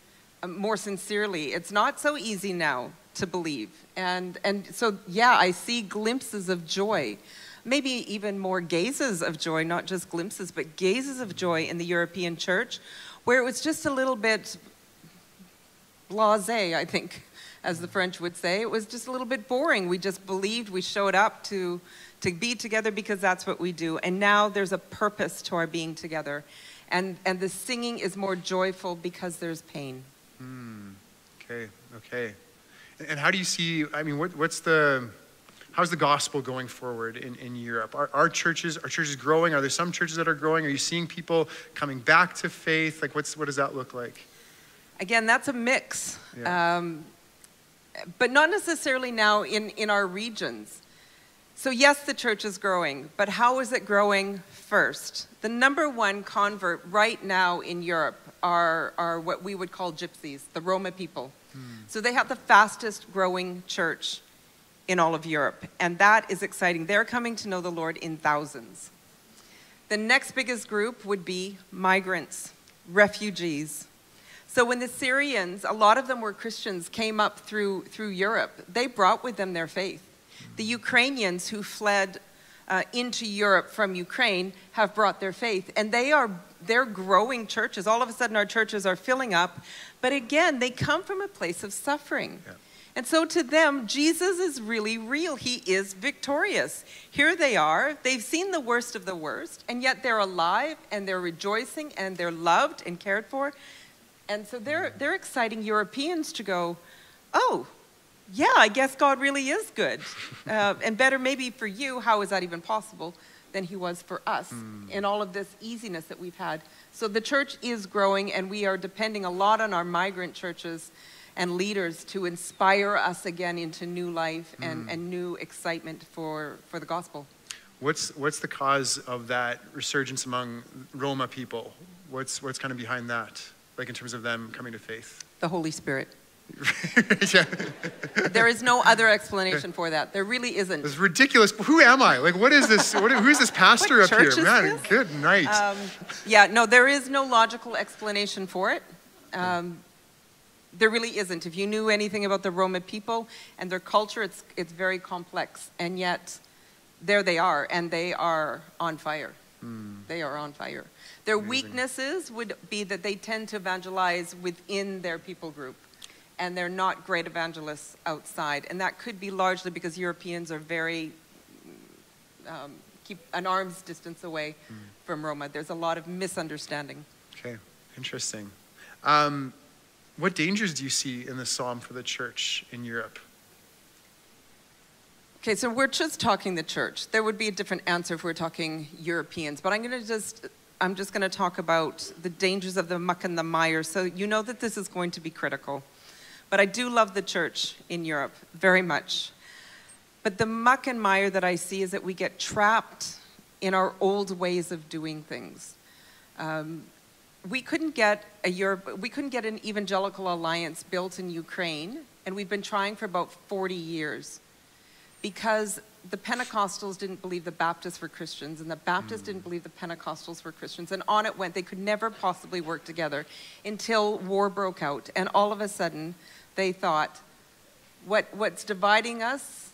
Uh, 0.46 0.48
more 0.48 0.78
sincerely. 0.78 1.54
It's 1.54 1.72
not 1.72 2.00
so 2.00 2.18
easy 2.18 2.54
now 2.54 2.92
to 3.16 3.26
believe. 3.26 3.70
And, 3.96 4.38
and 4.44 4.76
so, 4.76 5.00
yeah, 5.08 5.36
I 5.36 5.50
see 5.50 5.82
glimpses 5.82 6.50
of 6.50 6.68
joy, 6.68 7.18
maybe 7.64 7.90
even 8.14 8.38
more 8.38 8.62
gazes 8.62 9.24
of 9.24 9.40
joy, 9.40 9.64
not 9.64 9.88
just 9.88 10.08
glimpses, 10.08 10.52
but 10.52 10.76
gazes 10.76 11.20
of 11.20 11.36
joy 11.36 11.64
in 11.64 11.80
the 11.80 11.86
European 11.86 12.38
church, 12.38 12.80
where 13.24 13.40
it 13.40 13.44
was 13.44 13.60
just 13.60 13.88
a 13.88 13.90
little 13.90 14.16
bit 14.16 14.58
blase, 16.10 16.50
I 16.50 16.86
think, 16.86 17.24
as 17.64 17.82
the 17.82 17.88
French 17.88 18.20
would 18.20 18.38
say. 18.38 18.62
It 18.62 18.70
was 18.70 18.86
just 18.86 19.08
a 19.08 19.12
little 19.12 19.26
bit 19.26 19.48
boring. 19.48 19.90
We 19.90 19.98
just 19.98 20.28
believed, 20.28 20.70
we 20.70 20.82
showed 20.82 21.16
up 21.16 21.44
to, 21.46 21.82
to 22.22 22.32
be 22.32 22.54
together 22.54 22.92
because 22.92 23.20
that's 23.20 23.48
what 23.48 23.60
we 23.60 23.72
do. 23.72 23.98
And 24.00 24.20
now 24.20 24.50
there's 24.50 24.74
a 24.74 24.78
purpose 24.78 25.42
to 25.44 25.56
our 25.56 25.66
being 25.66 25.96
together. 25.96 26.44
And, 26.90 27.18
and 27.26 27.40
the 27.40 27.50
singing 27.50 27.98
is 27.98 28.16
more 28.16 28.36
joyful 28.36 28.96
because 28.96 29.38
there's 29.38 29.64
pain. 29.64 30.04
Mm, 30.42 30.94
okay, 31.42 31.70
okay. 31.98 32.34
And 33.08 33.20
how 33.20 33.32
do 33.32 33.38
you 33.38 33.44
see, 33.44 33.86
I 33.94 34.04
mean, 34.04 34.18
what, 34.18 34.36
what's 34.36 34.60
the, 34.62 35.10
how's 35.72 35.90
the 35.90 35.98
gospel 35.98 36.42
going 36.42 36.68
forward 36.68 37.18
in, 37.18 37.36
in 37.36 37.56
Europe? 37.56 37.96
Are, 37.96 38.10
are 38.14 38.30
churches, 38.30 38.78
are 38.78 38.88
churches 38.88 39.16
growing? 39.16 39.54
Are 39.54 39.62
there 39.62 39.70
some 39.70 39.92
churches 39.92 40.16
that 40.18 40.28
are 40.28 40.34
growing? 40.34 40.66
Are 40.66 40.70
you 40.70 40.78
seeing 40.78 41.08
people 41.08 41.50
coming 41.74 42.00
back 42.00 42.36
to 42.36 42.50
faith? 42.50 43.02
Like, 43.02 43.14
what's, 43.16 43.36
what 43.36 43.46
does 43.46 43.58
that 43.58 43.76
look 43.76 43.94
like? 43.94 44.26
Again, 45.00 45.26
that's 45.26 45.50
a 45.50 45.54
mix. 45.54 46.18
Yeah. 46.38 46.78
Um, 46.78 47.04
but 48.18 48.32
not 48.32 48.50
necessarily 48.50 49.12
now 49.12 49.44
in, 49.44 49.70
in 49.72 49.90
our 49.90 50.08
regions. 50.08 50.82
So, 51.56 51.70
yes, 51.70 52.04
the 52.04 52.14
church 52.14 52.44
is 52.44 52.58
growing, 52.58 53.10
but 53.16 53.30
how 53.30 53.60
is 53.60 53.72
it 53.72 53.86
growing 53.86 54.40
first? 54.52 55.28
The 55.42 55.50
number 55.50 55.90
one 55.90 56.24
convert 56.24 56.84
right 56.90 57.24
now 57.24 57.62
in 57.62 57.82
Europe 57.82 58.20
are, 58.44 58.94
are 58.98 59.20
what 59.20 59.44
we 59.44 59.56
would 59.56 59.72
call 59.72 59.92
gypsies, 59.92 60.42
the 60.54 60.62
Roma 60.62 60.92
people. 60.92 61.32
Hmm. 61.54 61.60
So, 61.88 62.02
they 62.02 62.14
have 62.14 62.30
the 62.30 62.36
fastest 62.36 63.12
growing 63.12 63.64
church 63.68 64.22
in 64.88 65.00
all 65.00 65.16
of 65.16 65.26
Europe, 65.26 65.66
and 65.80 65.98
that 65.98 66.30
is 66.30 66.44
exciting. 66.44 66.86
They're 66.86 67.06
coming 67.06 67.36
to 67.38 67.50
know 67.50 67.62
the 67.62 67.72
Lord 67.72 67.98
in 67.98 68.18
thousands. 68.18 68.92
The 69.90 69.98
next 69.98 70.32
biggest 70.32 70.68
group 70.68 71.06
would 71.06 71.24
be 71.26 71.58
migrants, 71.72 72.54
refugees. 72.92 73.88
So 74.48 74.66
when 74.66 74.80
the 74.80 74.88
Syrians, 74.88 75.64
a 75.64 75.74
lot 75.74 75.98
of 75.98 76.08
them 76.08 76.22
were 76.22 76.34
Christians, 76.34 76.90
came 76.90 77.20
up 77.20 77.40
through, 77.40 77.84
through 77.86 78.10
Europe, 78.10 78.66
they 78.72 78.88
brought 78.88 79.24
with 79.24 79.36
them 79.36 79.54
their 79.54 79.68
faith. 79.68 80.02
The 80.56 80.64
Ukrainians 80.64 81.50
who 81.50 81.62
fled 81.62 82.20
uh, 82.68 82.84
into 82.94 83.26
Europe 83.26 83.70
from 83.70 83.96
Ukraine 83.96 84.54
have 84.72 84.96
brought 84.96 85.20
their 85.20 85.34
faith, 85.34 85.72
and 85.76 85.92
they 85.92 86.12
are 86.12 86.30
they're 86.62 86.86
growing 86.86 87.46
churches. 87.46 87.86
All 87.86 88.02
of 88.02 88.10
a 88.10 88.14
sudden, 88.14 88.36
our 88.36 88.46
churches 88.46 88.86
are 88.86 88.96
filling 88.96 89.34
up, 89.34 89.60
but 90.02 90.14
again, 90.14 90.60
they 90.60 90.72
come 90.72 91.04
from 91.04 91.22
a 91.22 91.28
place 91.28 91.64
of 91.64 91.74
suffering. 91.74 92.42
Yeah. 92.46 92.54
And 92.96 93.06
so 93.06 93.26
to 93.26 93.44
them, 93.44 93.88
Jesus 93.88 94.40
is 94.40 94.62
really 94.62 94.98
real. 94.98 95.36
He 95.36 95.62
is 95.66 95.94
victorious. 95.94 96.86
Here 97.12 97.36
they 97.36 97.58
are. 97.58 97.98
They've 98.04 98.24
seen 98.24 98.52
the 98.52 98.60
worst 98.62 98.96
of 98.96 99.06
the 99.06 99.16
worst, 99.16 99.66
and 99.68 99.84
yet 99.84 100.02
they're 100.02 100.20
alive 100.20 100.78
and 100.92 101.06
they're 101.06 101.20
rejoicing 101.20 101.92
and 101.98 102.16
they're 102.16 102.32
loved 102.32 102.84
and 102.86 102.98
cared 102.98 103.26
for. 103.26 103.54
And 104.30 104.48
so 104.48 104.60
they're, 104.60 104.94
they're 104.98 105.14
exciting 105.14 105.62
Europeans 105.62 106.32
to 106.34 106.44
go, 106.44 106.78
oh, 107.34 107.68
yeah, 108.34 108.54
I 108.58 108.68
guess 108.68 108.96
God 108.96 109.20
really 109.20 109.50
is 109.50 109.72
good. 109.76 110.02
Uh, 110.48 110.76
and 110.84 110.96
better 110.96 111.18
maybe 111.18 111.50
for 111.50 111.66
you, 111.66 112.00
how 112.00 112.22
is 112.22 112.30
that 112.30 112.44
even 112.44 112.62
possible, 112.62 113.16
than 113.52 113.64
he 113.64 113.76
was 113.76 114.04
for 114.04 114.22
us 114.28 114.52
mm. 114.52 114.88
in 114.92 115.04
all 115.04 115.24
of 115.24 115.34
this 115.34 115.56
easiness 115.60 116.06
that 116.06 116.20
we've 116.20 116.36
had. 116.36 116.62
So 116.92 117.08
the 117.08 117.20
church 117.20 117.58
is 117.64 117.88
growing, 117.88 118.32
and 118.32 118.48
we 118.48 118.66
are 118.66 118.78
depending 118.78 119.26
a 119.26 119.32
lot 119.32 119.60
on 119.60 119.74
our 119.74 119.84
migrant 119.84 120.36
churches 120.36 120.92
and 121.36 121.56
leaders 121.56 122.04
to 122.06 122.26
inspire 122.26 122.96
us 122.96 123.26
again 123.26 123.58
into 123.58 123.88
new 123.88 124.12
life 124.12 124.56
and, 124.62 124.88
mm. 124.88 124.94
and 124.94 125.10
new 125.10 125.36
excitement 125.38 126.04
for, 126.12 126.58
for 126.68 126.80
the 126.80 126.86
gospel. 126.86 127.26
What's, 127.80 128.16
what's 128.16 128.40
the 128.40 128.48
cause 128.48 128.98
of 129.00 129.28
that 129.30 129.62
resurgence 129.74 130.26
among 130.26 130.64
Roma 130.94 131.28
people? 131.28 131.74
What's, 132.10 132.44
what's 132.44 132.60
kind 132.60 132.72
of 132.72 132.78
behind 132.78 133.10
that, 133.10 133.42
like 133.78 133.90
in 133.90 133.96
terms 133.96 134.14
of 134.14 134.22
them 134.22 134.52
coming 134.54 134.74
to 134.74 134.80
faith? 134.80 135.24
The 135.40 135.48
Holy 135.48 135.72
Spirit. 135.72 136.10
there 138.32 138.48
is 138.48 138.64
no 138.64 138.82
other 138.84 139.10
explanation 139.10 139.74
for 139.74 139.90
that. 139.90 140.14
There 140.14 140.24
really 140.24 140.56
isn't. 140.58 140.86
It's 140.86 140.98
ridiculous. 140.98 141.52
Who 141.52 141.82
am 141.82 142.02
I? 142.02 142.18
Like, 142.18 142.36
what 142.36 142.54
is 142.54 142.68
this? 142.68 142.94
What, 142.94 143.12
who's 143.12 143.40
this 143.40 143.52
pastor 143.52 144.02
up 144.02 144.10
here? 144.10 144.36
Man, 144.44 144.64
this? 144.64 144.82
good 144.84 145.14
night. 145.16 145.48
Um, 145.48 145.78
yeah, 146.26 146.48
no, 146.48 146.66
there 146.66 146.88
is 146.88 147.10
no 147.10 147.26
logical 147.26 147.76
explanation 147.76 148.48
for 148.48 148.72
it. 148.72 148.84
Um, 149.34 149.80
there 150.78 150.90
really 150.90 151.18
isn't. 151.18 151.46
If 151.46 151.58
you 151.58 151.68
knew 151.68 151.90
anything 151.90 152.26
about 152.26 152.44
the 152.44 152.52
Roma 152.52 152.82
people 152.82 153.28
and 153.58 153.70
their 153.70 153.80
culture, 153.80 154.24
it's, 154.24 154.44
it's 154.56 154.72
very 154.72 155.00
complex. 155.00 155.72
And 155.80 156.00
yet, 156.00 156.40
there 157.02 157.24
they 157.24 157.38
are, 157.38 157.68
and 157.70 157.92
they 157.92 158.14
are 158.14 158.62
on 158.80 158.98
fire. 158.98 159.34
Mm. 159.64 160.08
They 160.08 160.22
are 160.22 160.38
on 160.38 160.54
fire. 160.54 160.86
Their 161.26 161.36
Amazing. 161.36 161.50
weaknesses 161.50 162.32
would 162.32 162.56
be 162.70 162.84
that 162.84 163.04
they 163.04 163.16
tend 163.16 163.50
to 163.50 163.58
evangelize 163.58 164.36
within 164.36 165.02
their 165.02 165.18
people 165.20 165.52
group 165.52 165.76
and 166.40 166.58
they're 166.58 166.70
not 166.70 167.06
great 167.06 167.28
evangelists 167.28 167.96
outside. 168.06 168.68
And 168.70 168.82
that 168.82 169.00
could 169.00 169.20
be 169.20 169.32
largely 169.32 169.72
because 169.72 169.98
Europeans 169.98 170.52
are 170.52 170.60
very, 170.60 171.12
um, 172.48 172.76
keep 173.04 173.20
an 173.34 173.48
arm's 173.48 173.82
distance 173.82 174.24
away 174.24 174.56
mm. 174.72 174.76
from 175.06 175.26
Roma. 175.26 175.50
There's 175.50 175.70
a 175.70 175.76
lot 175.76 175.98
of 175.98 176.08
misunderstanding. 176.08 177.06
Okay, 177.40 177.58
interesting. 177.98 178.52
Um, 179.04 179.54
what 180.18 180.36
dangers 180.36 180.74
do 180.74 180.84
you 180.84 180.90
see 180.90 181.28
in 181.28 181.38
the 181.38 181.46
psalm 181.46 181.80
for 181.80 181.94
the 181.94 182.04
church 182.04 182.66
in 182.72 182.84
Europe? 182.86 183.20
Okay, 185.42 185.56
so 185.56 185.70
we're 185.70 185.88
just 185.88 186.20
talking 186.20 186.56
the 186.56 186.64
church. 186.64 187.10
There 187.10 187.22
would 187.22 187.38
be 187.38 187.48
a 187.48 187.52
different 187.52 187.84
answer 187.86 188.16
if 188.16 188.24
we 188.24 188.30
we're 188.30 188.34
talking 188.34 188.88
Europeans, 189.00 189.62
but 189.62 189.74
I'm 189.74 189.84
going 189.84 190.02
to 190.02 190.08
just 190.08 190.48
I'm 190.82 190.96
just 190.96 191.14
going 191.14 191.22
to 191.22 191.30
talk 191.30 191.58
about 191.58 192.12
the 192.22 192.30
dangers 192.30 192.78
of 192.78 192.90
the 192.90 192.98
muck 192.98 193.24
and 193.24 193.38
the 193.38 193.44
mire. 193.44 193.84
So 193.84 194.04
you 194.04 194.28
know 194.28 194.42
that 194.42 194.60
this 194.60 194.78
is 194.78 194.88
going 194.88 195.12
to 195.12 195.22
be 195.22 195.30
critical. 195.30 195.84
But 196.56 196.62
I 196.62 196.68
do 196.68 196.90
love 196.90 197.14
the 197.14 197.22
church 197.22 197.76
in 197.90 198.06
Europe 198.06 198.34
very 198.54 198.82
much. 198.82 199.32
But 200.24 200.38
the 200.38 200.46
muck 200.46 200.88
and 200.88 201.02
mire 201.02 201.30
that 201.30 201.44
I 201.44 201.56
see 201.56 201.82
is 201.82 201.92
that 201.92 202.02
we 202.02 202.14
get 202.14 202.40
trapped 202.40 203.18
in 203.60 203.74
our 203.74 203.94
old 204.00 204.40
ways 204.40 204.72
of 204.72 204.88
doing 204.88 205.24
things. 205.24 205.76
Um, 206.40 206.84
we 207.50 207.62
couldn't 207.62 207.94
get 207.94 208.24
a 208.46 208.50
Europe, 208.50 209.00
we 209.00 209.10
couldn't 209.10 209.32
get 209.32 209.44
an 209.44 209.60
evangelical 209.68 210.34
alliance 210.34 210.82
built 210.82 211.20
in 211.20 211.30
Ukraine, 211.30 212.06
and 212.26 212.38
we've 212.38 212.48
been 212.48 212.62
trying 212.62 212.96
for 212.96 213.04
about 213.04 213.34
40 213.34 213.76
years 213.76 214.40
because 215.22 215.82
the 216.10 216.18
Pentecostals 216.18 216.98
didn't 216.98 217.22
believe 217.22 217.44
the 217.44 217.52
Baptists 217.52 218.00
were 218.00 218.08
Christians, 218.08 218.62
and 218.62 218.72
the 218.72 218.76
Baptists 218.78 219.24
mm. 219.24 219.26
didn't 219.26 219.44
believe 219.44 219.64
the 219.64 219.70
Pentecostals 219.70 220.44
were 220.46 220.54
Christians, 220.54 220.94
and 220.94 221.04
on 221.08 221.26
it 221.26 221.38
went. 221.38 221.54
They 221.54 221.64
could 221.64 221.80
never 221.80 222.10
possibly 222.10 222.62
work 222.62 222.86
together 222.86 223.26
until 223.66 224.20
war 224.20 224.50
broke 224.50 224.82
out, 224.82 225.10
and 225.18 225.28
all 225.34 225.52
of 225.52 225.60
a 225.62 225.68
sudden, 225.68 226.16
they 226.56 226.72
thought, 226.72 227.20
what, 228.06 228.26
what's 228.34 228.64
dividing 228.64 229.24
us 229.24 229.70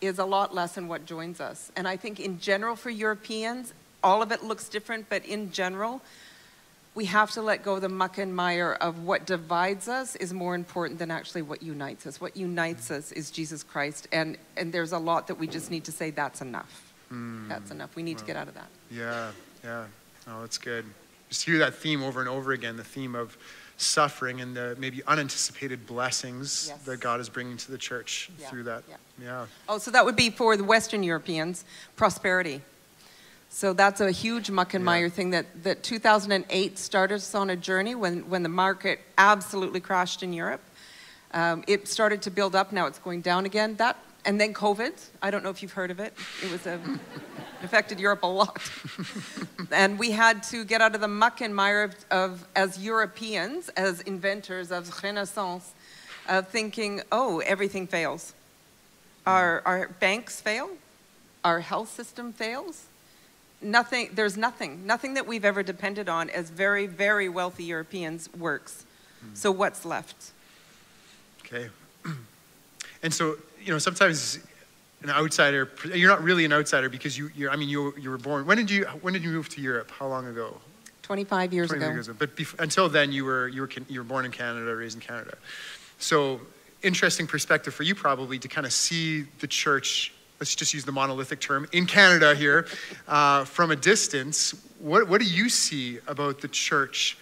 is 0.00 0.18
a 0.18 0.24
lot 0.24 0.54
less 0.54 0.74
than 0.74 0.88
what 0.88 1.06
joins 1.06 1.40
us. 1.40 1.72
And 1.76 1.88
I 1.88 1.96
think 1.96 2.20
in 2.20 2.38
general 2.40 2.76
for 2.76 2.90
Europeans, 2.90 3.72
all 4.02 4.22
of 4.22 4.30
it 4.32 4.42
looks 4.42 4.68
different, 4.68 5.08
but 5.08 5.24
in 5.24 5.50
general, 5.52 6.02
we 6.94 7.06
have 7.06 7.30
to 7.32 7.42
let 7.42 7.62
go 7.62 7.74
of 7.76 7.82
the 7.82 7.88
muck 7.88 8.18
and 8.18 8.34
mire 8.34 8.72
of 8.80 9.04
what 9.04 9.26
divides 9.26 9.88
us 9.88 10.16
is 10.16 10.32
more 10.32 10.54
important 10.54 10.98
than 10.98 11.10
actually 11.10 11.42
what 11.42 11.62
unites 11.62 12.06
us. 12.06 12.20
What 12.20 12.36
unites 12.36 12.90
us 12.90 13.12
is 13.12 13.30
Jesus 13.30 13.62
Christ. 13.62 14.08
And, 14.12 14.38
and 14.56 14.72
there's 14.72 14.92
a 14.92 14.98
lot 14.98 15.26
that 15.26 15.38
we 15.38 15.46
just 15.46 15.70
need 15.70 15.84
to 15.84 15.92
say, 15.92 16.10
that's 16.10 16.40
enough. 16.40 16.94
Mm. 17.12 17.48
That's 17.48 17.70
enough. 17.70 17.94
We 17.96 18.02
need 18.02 18.16
well, 18.16 18.20
to 18.20 18.26
get 18.26 18.36
out 18.36 18.48
of 18.48 18.54
that. 18.54 18.68
Yeah, 18.90 19.30
yeah. 19.62 19.84
Oh, 20.28 20.40
that's 20.40 20.58
good. 20.58 20.84
Just 21.28 21.44
hear 21.44 21.58
that 21.58 21.74
theme 21.74 22.02
over 22.02 22.20
and 22.20 22.28
over 22.28 22.52
again 22.52 22.76
the 22.76 22.84
theme 22.84 23.14
of 23.14 23.36
suffering 23.78 24.40
and 24.40 24.56
the 24.56 24.74
maybe 24.78 25.02
unanticipated 25.06 25.86
blessings 25.86 26.68
yes. 26.68 26.82
that 26.84 27.00
God 27.00 27.20
is 27.20 27.28
bringing 27.28 27.56
to 27.58 27.70
the 27.70 27.78
church 27.78 28.30
yeah. 28.38 28.48
through 28.48 28.62
that. 28.64 28.84
Yeah. 28.88 28.96
yeah. 29.22 29.46
Oh, 29.68 29.78
so 29.78 29.90
that 29.90 30.04
would 30.04 30.16
be 30.16 30.30
for 30.30 30.56
the 30.56 30.64
Western 30.64 31.02
Europeans, 31.02 31.64
prosperity. 31.94 32.62
So 33.50 33.72
that's 33.72 34.00
a 34.00 34.10
huge 34.10 34.50
muck 34.50 34.74
and 34.74 34.84
mire 34.84 35.04
yeah. 35.04 35.08
thing 35.10 35.30
that, 35.30 35.46
that 35.62 35.82
2008 35.82 36.78
started 36.78 37.14
us 37.14 37.34
on 37.34 37.50
a 37.50 37.56
journey 37.56 37.94
when, 37.94 38.28
when 38.28 38.42
the 38.42 38.48
market 38.48 39.00
absolutely 39.18 39.80
crashed 39.80 40.22
in 40.22 40.32
Europe. 40.32 40.62
Um, 41.32 41.64
it 41.66 41.88
started 41.88 42.22
to 42.22 42.30
build 42.30 42.54
up, 42.54 42.72
now 42.72 42.86
it's 42.86 42.98
going 42.98 43.20
down 43.20 43.44
again. 43.44 43.76
That, 43.76 43.96
and 44.26 44.40
then 44.40 44.52
COVID, 44.52 44.92
I 45.22 45.30
don't 45.30 45.42
know 45.42 45.50
if 45.50 45.62
you've 45.62 45.72
heard 45.72 45.90
of 45.90 46.00
it. 46.00 46.12
It 46.42 46.50
was 46.50 46.66
a 46.66 46.80
affected 47.62 47.98
Europe 47.98 48.22
a 48.22 48.26
lot. 48.26 48.60
and 49.72 49.98
we 49.98 50.10
had 50.10 50.42
to 50.44 50.64
get 50.64 50.80
out 50.80 50.94
of 50.94 51.00
the 51.00 51.08
muck 51.08 51.40
and 51.40 51.54
mire 51.54 51.84
of, 51.84 51.94
of, 52.10 52.46
as 52.54 52.78
Europeans, 52.78 53.68
as 53.70 54.00
inventors 54.02 54.70
of 54.70 55.02
Renaissance, 55.02 55.72
of 56.28 56.48
thinking, 56.48 57.02
oh, 57.12 57.40
everything 57.40 57.86
fails. 57.86 58.34
Our, 59.26 59.62
our 59.64 59.88
banks 59.88 60.40
fail, 60.40 60.70
our 61.44 61.60
health 61.60 61.90
system 61.90 62.32
fails. 62.32 62.84
Nothing, 63.62 64.10
there's 64.12 64.36
nothing, 64.36 64.86
nothing 64.86 65.14
that 65.14 65.26
we've 65.26 65.44
ever 65.44 65.62
depended 65.62 66.08
on 66.08 66.30
as 66.30 66.50
very, 66.50 66.86
very 66.86 67.28
wealthy 67.28 67.64
Europeans 67.64 68.28
works. 68.34 68.84
Hmm. 69.20 69.34
So 69.34 69.50
what's 69.50 69.84
left? 69.84 70.32
Okay. 71.44 71.68
And 73.02 73.12
so, 73.12 73.36
you 73.66 73.72
know, 73.72 73.78
sometimes 73.78 74.38
an 75.02 75.10
outsider, 75.10 75.68
you're 75.92 76.08
not 76.08 76.22
really 76.22 76.44
an 76.44 76.52
outsider 76.52 76.88
because 76.88 77.18
you, 77.18 77.30
you're, 77.34 77.50
I 77.50 77.56
mean, 77.56 77.68
you, 77.68 77.92
you 77.98 78.10
were 78.10 78.18
born, 78.18 78.46
when 78.46 78.56
did 78.56 78.70
you, 78.70 78.84
when 79.02 79.12
did 79.12 79.24
you 79.24 79.30
move 79.30 79.48
to 79.50 79.60
Europe? 79.60 79.90
How 79.90 80.06
long 80.06 80.28
ago? 80.28 80.56
25 81.02 81.52
years 81.52 81.68
20 81.68 81.84
ago. 81.84 81.92
years 81.92 82.08
ago. 82.08 82.16
But 82.18 82.60
until 82.60 82.88
then, 82.88 83.12
you 83.12 83.24
were, 83.24 83.48
you, 83.48 83.62
were, 83.62 83.70
you 83.88 84.00
were 84.00 84.04
born 84.04 84.24
in 84.24 84.30
Canada, 84.30 84.74
raised 84.74 84.96
in 84.96 85.02
Canada. 85.02 85.36
So, 85.98 86.40
interesting 86.82 87.26
perspective 87.26 87.74
for 87.74 87.82
you 87.82 87.94
probably 87.94 88.38
to 88.38 88.48
kind 88.48 88.66
of 88.66 88.72
see 88.72 89.22
the 89.40 89.46
church, 89.46 90.14
let's 90.38 90.54
just 90.54 90.72
use 90.72 90.84
the 90.84 90.92
monolithic 90.92 91.40
term, 91.40 91.66
in 91.72 91.86
Canada 91.86 92.34
here, 92.34 92.66
uh, 93.08 93.44
from 93.44 93.72
a 93.72 93.76
distance. 93.76 94.54
What, 94.78 95.08
what 95.08 95.20
do 95.20 95.26
you 95.26 95.48
see 95.48 95.98
about 96.06 96.40
the 96.40 96.48
church? 96.48 97.18